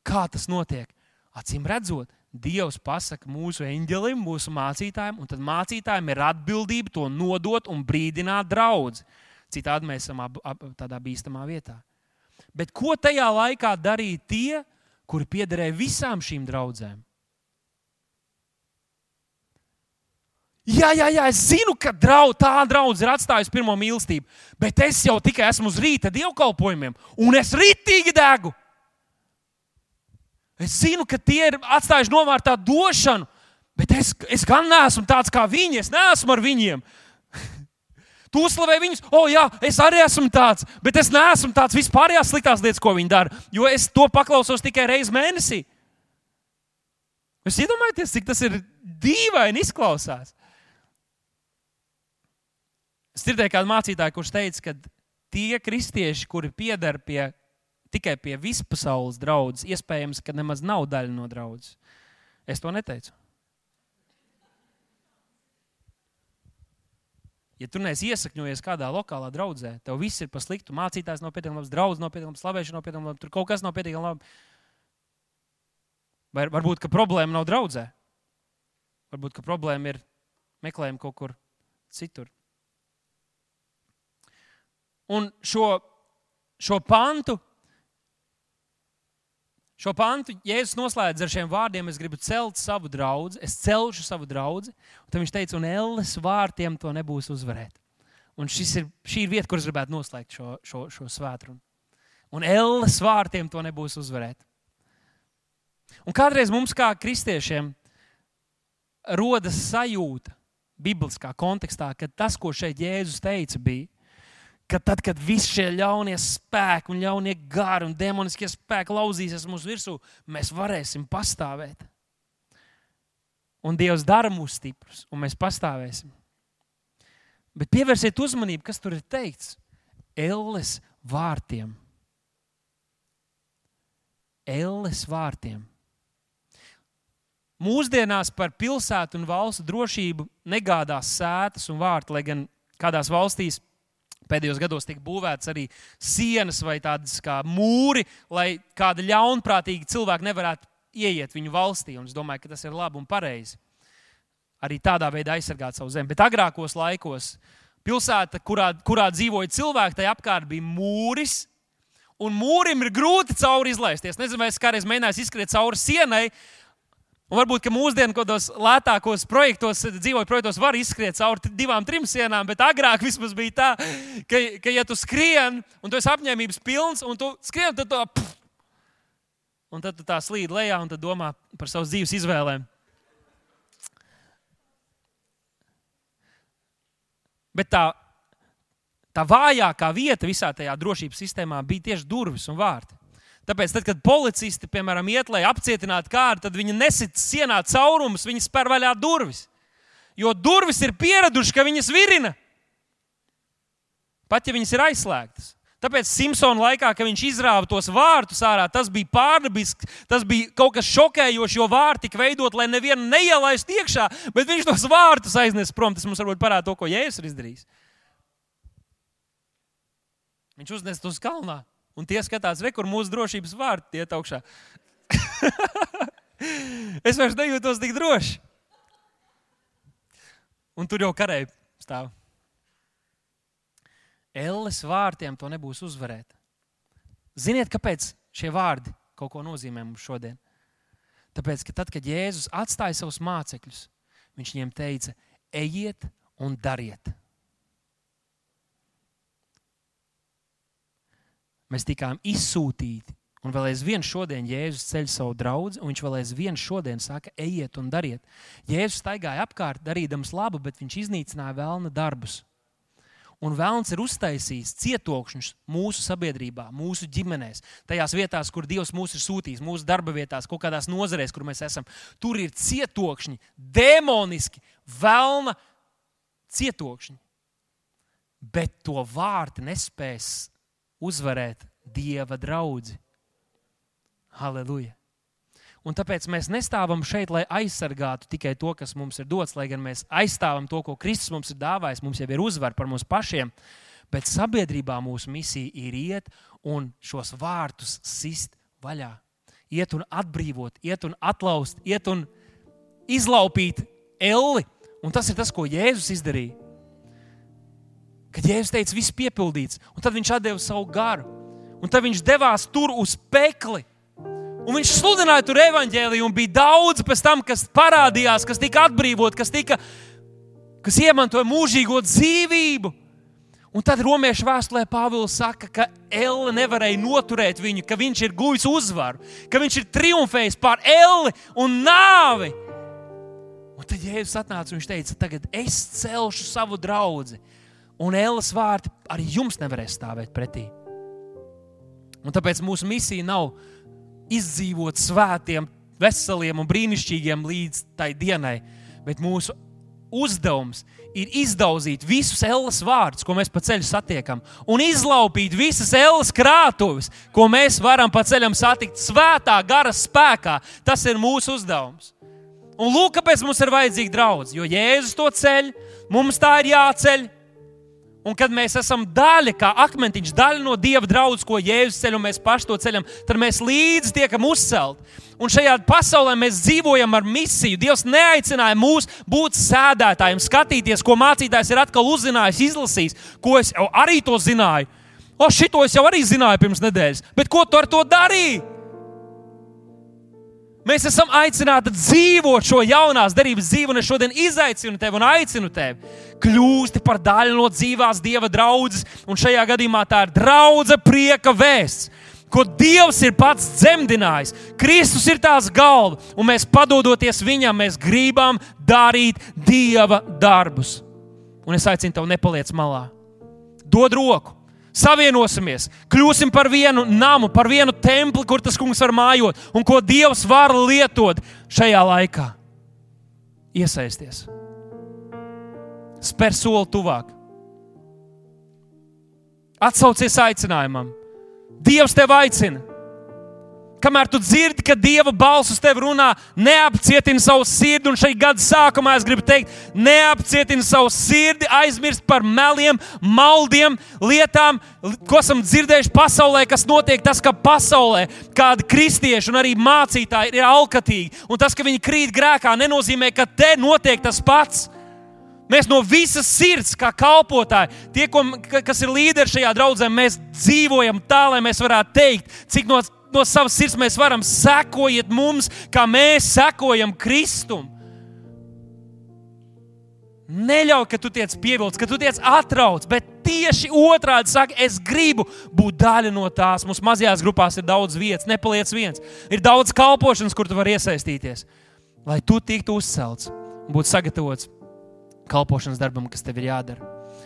[0.05, 0.91] Kā tas notiek?
[1.35, 7.71] Acīm redzot, Dievs pasaka mūsu eņģelim, mūsu mācītājiem, un tad mācītājiem ir atbildība to nodot
[7.71, 9.05] un brīdināt draugu.
[9.55, 11.77] Citādi mēs esam ab, ab, tādā bīstamā vietā.
[12.51, 14.63] Bet ko tajā laikā darīja tie,
[15.07, 16.99] kuri piederēja visām šīm draudzēm?
[20.65, 24.25] Jā, jā, jā, es zinu, ka draudz, tā draudzene ir atstājusi pirmo mīlestību,
[24.59, 28.51] bet es jau tikai esmu uz rīta dievkalpojumiem, un es rītīgi degu.
[30.61, 33.27] Es zinu, ka tie ir atstājuši novārtā došanu,
[33.79, 35.81] bet es, es gan neesmu tāds kā viņi.
[35.83, 36.85] Es neesmu ar viņiem.
[38.35, 42.65] Tu uzslavē viņus, oh, jā, es arī esmu tāds, bet es neesmu tāds vispārējās sliktās
[42.65, 45.61] lietas, ko viņi dara, jo es to paklausos tikai reizi mēnesī.
[47.47, 48.57] Jūs iedomājaties, cik tas ir
[49.05, 50.33] dīvaini izklausās.
[53.15, 54.75] Es dzirdēju kādu mācītāju, kurš teica, ka
[55.35, 57.29] tie kristieši, kuri pieder pie,
[57.95, 61.79] tikai pie vispasaules draudzes, iespējams, ka nemaz nav daļa no draudzes.
[62.51, 63.15] Es to neteicu.
[67.63, 70.75] Ja tu neesi iesakņojies kādā lokālā draudzē, tev viss ir pa sliktu.
[70.75, 73.63] Mācītājs nav pietiekami labs, draugs nav pietiekami labs, slavēšana nav pietiekami labs, tur kaut kas
[73.65, 74.33] nav pietiekami labi.
[76.35, 77.87] Vai varbūt problēma nav draudzē?
[79.15, 80.01] Varbūt problēma ir
[80.67, 81.37] meklējuma kaut kur
[81.95, 82.27] citur.
[85.15, 85.79] Un šo,
[86.59, 87.39] šo pantu,
[89.81, 94.29] šo pantu Jēzus noslēdz ar šiem vārdiem: Es gribu celt savu draugu, es celšu savu
[94.29, 94.73] draugu.
[95.11, 97.77] Tad viņš teica, un elles vārtiem to nebūs uzvarēt.
[98.35, 101.61] Un ir, šī ir vieta, kur es gribētu noslēgt šo, šo, šo svētdienu.
[102.35, 104.41] Un elles vārtiem to nebūs uzvarēt.
[106.03, 107.71] Un kādreiz mums, kā kristiešiem,
[109.15, 110.35] rodas sajūta,
[110.75, 113.87] bibliskā kontekstā, ka tas, ko šeit Jēzus teica, bija,
[114.71, 119.71] ka tad, kad visi šie ļaunie spēki un ļaunie gari un demoniskie spēki lauzīsies mūsu
[119.71, 119.97] virsū,
[120.27, 121.85] mēs varēsim pastāvēt.
[123.65, 126.11] Un Dievs dara mūs stiprus, un mēs pastāvēsim.
[127.55, 129.55] Bet pievērsiet uzmanību, kas tur ir teikts.
[130.17, 131.71] Elles vārtiem.
[134.45, 135.63] Elles vārtiem.
[137.65, 142.43] Mūsdienās par pilsētu un valstu drošību negādās sētas un vārti, lai gan
[142.81, 143.61] kādās valstīs
[144.31, 145.67] pēdējos gados tika būvētas arī
[146.01, 151.99] sienas vai tādas kā mūri, lai kāda ļaunprātīga cilvēka nevarētu ieiet viņu valstī.
[151.99, 153.59] Un es domāju, ka tas ir labi un pareizi.
[154.65, 156.09] Arī tādā veidā aizsargāt savu zemi.
[156.13, 157.35] Bet agrākos laikos
[157.85, 161.45] pilsēta, kurā, kurā dzīvoja cilvēki, tai apkārt bija mūris.
[162.23, 164.17] Un mūrim ir grūti cauri izlaisties.
[164.21, 166.29] Nezinu, vai es kādreiz mēģināju izskriet cauri sienai,
[167.33, 172.61] Un varbūt mūsdienu kādos lētākos projektos, dzīvojot projektos, var izskriet cauri divām, trim sienām, bet
[172.61, 173.69] agrāk vismaz bija tā,
[174.29, 178.03] ka, ka ja tu skrien un tu esi apņēmības pilns, un tu skrien, tad, to,
[178.13, 178.37] pff,
[179.73, 182.69] un tad tu tā slīd lejā un domā par savas dzīves izvēlēm.
[187.55, 187.87] Bet tā,
[189.15, 192.99] tā vājākā vieta visā tajā drošības sistēmā bija tieši durvis un vārti.
[193.45, 198.47] Tāpēc, tad, kad policisti, piemēram, iet, lai apcietinātu kādu, tad viņi nesit sienā caurumus, viņi
[198.47, 199.45] spēr vaļā durvis.
[200.17, 202.33] Jo durvis ir pieradušas, ka viņas virina.
[204.31, 205.53] Pat ja viņas ir aizslēgtas.
[205.85, 210.73] Tāpēc Simpsona laikā, kad viņš izrāva tos vārtus ārā, tas bija pārdabisks, tas bija kaut
[210.79, 215.75] kas šokējošs, jo vārti tika veidot, lai nevienu neielaistu iekšā, bet viņš tos vārtus aiznes
[215.77, 215.93] prom.
[215.93, 217.67] Tas mums varbūt parāda to, ko Jēzus ir izdarījis.
[220.57, 221.61] Viņš uznes to uz kalnā.
[221.95, 224.41] Un tie skatās, re, kur mūsu drošības vārti iet augšā.
[227.09, 228.41] es vairs nejūtos tik droši.
[230.75, 231.47] Un tur jau karēji
[231.83, 232.11] stāv.
[234.35, 236.27] Elles vārtiem to nebūs uzvarēt.
[237.39, 240.35] Ziniet, kāpēc šie vārdi kaut ko nozīmē mums šodien?
[241.35, 243.87] Tāpēc, ka tad, kad Jēzus atstāja savus mācekļus,
[244.39, 245.15] viņš viņiem teica:
[245.55, 246.07] ejiet
[246.43, 247.15] un dariet.
[251.75, 253.17] Mēs tikām izsūtīti.
[253.45, 257.77] Un vēl aizvien šodien Jēzus ceļ savu draugu, un viņš vēl aizvien šodien saka, ejiet
[257.77, 258.23] un dariet.
[258.71, 262.41] Jēzus staigāja apkārt, darīdams labu, bet viņš iznīcināja vēlna darbus.
[263.45, 267.61] Un vēlns ir uztaisījis cietokšņus mūsu sabiedrībā, mūsu ģimenēs,
[267.91, 271.61] tajās vietās, kur Dievs mūs ir sūtījis, mūsu darba vietās, kaut kādās nozarēs, kur mēs
[271.67, 271.85] esam.
[272.23, 274.63] Tur ir cietokšņi, demoniski,
[275.03, 275.53] vēlna
[276.57, 277.19] cietokšņi.
[278.55, 280.47] Bet to vārdu nespēs
[281.01, 282.97] uzvarēt Dieva draugu.
[284.35, 284.95] Halleluja!
[285.85, 289.83] Un tāpēc mēs nestāvam šeit, lai aizsargātu tikai to, kas mums ir dots, lai gan
[289.85, 292.01] mēs aizstāvam to, ko Kristus mums ir dāvājis.
[292.01, 293.53] Mums jau ir uzvara par mums pašiem,
[294.09, 296.33] bet sabiedrībā mūsu misija ir iet
[296.65, 299.13] un šos vārtus sist vaļā.
[299.77, 302.25] Iet un atbrīvot, iet un atlaust, iet un
[303.05, 303.85] izlaupīt
[304.17, 304.65] elli.
[305.05, 306.64] Un tas ir tas, ko Jēzus izdarīja.
[308.35, 311.27] Kad Jēzus teica, viss piepildīts, un tad viņš deva savu garu,
[311.79, 313.85] un tad viņš devās tur uz pekli.
[314.65, 319.37] Un viņš sludināja tur evaņģēliju, un bija daudz pēc tam, kas parādījās, kas tika atbrīvot,
[319.37, 319.77] kas, tika,
[320.83, 322.91] kas iemantoja mūžīgo dzīvību.
[323.75, 328.65] Un tad romiešu vēstulē Pāvils saka, ka Elle nevarēja noturēt viņu, ka viņš ir guvis
[328.71, 329.19] uzvaru,
[329.51, 332.53] ka viņš ir triumfējis pār Elle un nāvi.
[333.75, 337.37] Un tad Jēzus atnāca un viņš teica, tagad es celšu savu draugu
[338.03, 340.65] Un ēlas vārti arī jums nevarēs stāvēt pretī.
[342.25, 343.53] Un tāpēc mūsu misija nav
[344.33, 345.69] izdzīvot svētiem,
[346.01, 348.59] veseliem un brīnišķīgiem līdz tai dienai,
[349.05, 349.55] bet mūsu
[350.15, 350.83] uzdevums
[351.15, 357.11] ir izdauzīt visus ēlas vārdus, ko mēs pa ceļu satiekam, un izlaupīt visas ēlas krātuves,
[357.35, 360.59] ko mēs varam pa ceļam satikt svētā gara spēkā.
[360.87, 362.13] Tas ir mūsu uzdevums.
[362.75, 364.59] Un lūk, kāpēc mums ir vajadzīga draudzība.
[364.59, 365.71] Jo Jēzus to ceļ,
[366.11, 367.29] mums tā ir jāceļ.
[368.25, 372.25] Un kad mēs esam daļa, kā akmentiņš, daļa no Dieva draudzes, ko Jēzus ceļ, un
[372.25, 375.21] mēs paši to ceļam, tad mēs līdzi tiekam uzcelti.
[375.37, 377.77] Un šajā pasaulē mēs dzīvojam ar misiju.
[377.83, 384.23] Dievs neaicināja mūs būt sēdētājiem, skatīties, ko mācītājs ir atkal uzzinājis, izlasījis, ko es arī
[384.25, 384.89] to zināju.
[385.37, 388.63] O, šito es jau arī zināju pirms nedēļas, bet ko tu ar to darīji?
[390.85, 395.71] Mēs esam aicināti dzīvot šo jaunās darbības dzīvi, un es šodien izaicinu tevi un aicinu
[395.73, 396.11] tevi.
[396.45, 402.11] Kļūsti par daļu no dzīvās Dieva draudzes, un šajā gadījumā tā ir draudzene prieka vēsts,
[402.53, 404.53] ko Dievs ir pats dzemdinājis.
[404.81, 410.99] Kristus ir tās galva, un mēs padodoties viņam, mēs gribam darīt Dieva darbus.
[411.65, 413.07] Un es aicinu tevi, nepaliec malā.
[413.89, 414.64] Dod roku!
[414.95, 420.01] Savienosimies, kļūsim par vienu namu, par vienu templi, kur tas kungs var mājot un ko
[420.01, 422.49] Dievs var lietot šajā laikā.
[423.75, 424.45] Iesaisties,
[426.23, 427.33] spēr soli tuvāk,
[429.83, 431.11] atsaucies aicinājumam.
[431.85, 432.94] Dievs tevi aicina!
[434.05, 438.11] Kamēr tu dzirdi, ka Dieva balss uz tevi runā, neapcietini savu sirdi.
[438.11, 444.81] Un šai gada sākumā es gribu teikt, neapcietini savu sirdi, aizmirst par meliem, maldiem, lietām,
[445.29, 447.23] ko esam dzirdējuši pasaulē, kas notiek.
[447.25, 448.27] Tas, ka pasaulē
[448.57, 453.49] kādi kristieši un arī mācītāji ir alkatīgi, un tas, ka viņi krīt grēkā, nenozīmē, ka
[453.49, 454.89] te notiek tas pats.
[455.71, 458.43] Mēs no visas sirds, kā kalpotāji, tie, ko,
[458.85, 463.01] kas ir līderi šajā draudzē, mēs dzīvojam tā, lai mēs varētu teikt, cik no
[463.35, 467.91] no savas sirds mēs varam sekojiet mums, kā mēs sekojam Kristum.
[470.45, 475.47] Neļauj, ka tu tiec pievilcis, ka tu tiec atrauts, bet tieši otrādi saka, es gribu
[475.73, 476.85] būt daļa no tās.
[476.85, 479.25] Mums mazajās grupās ir daudz vietas, nepaliec viens.
[479.49, 481.65] Ir daudz kalpošanas, kur tu vari iesaistīties,
[482.29, 484.71] lai tu tiktu uzcelts un būtu sagatavots
[485.49, 487.14] kalpošanas darbam, kas tev ir jādara.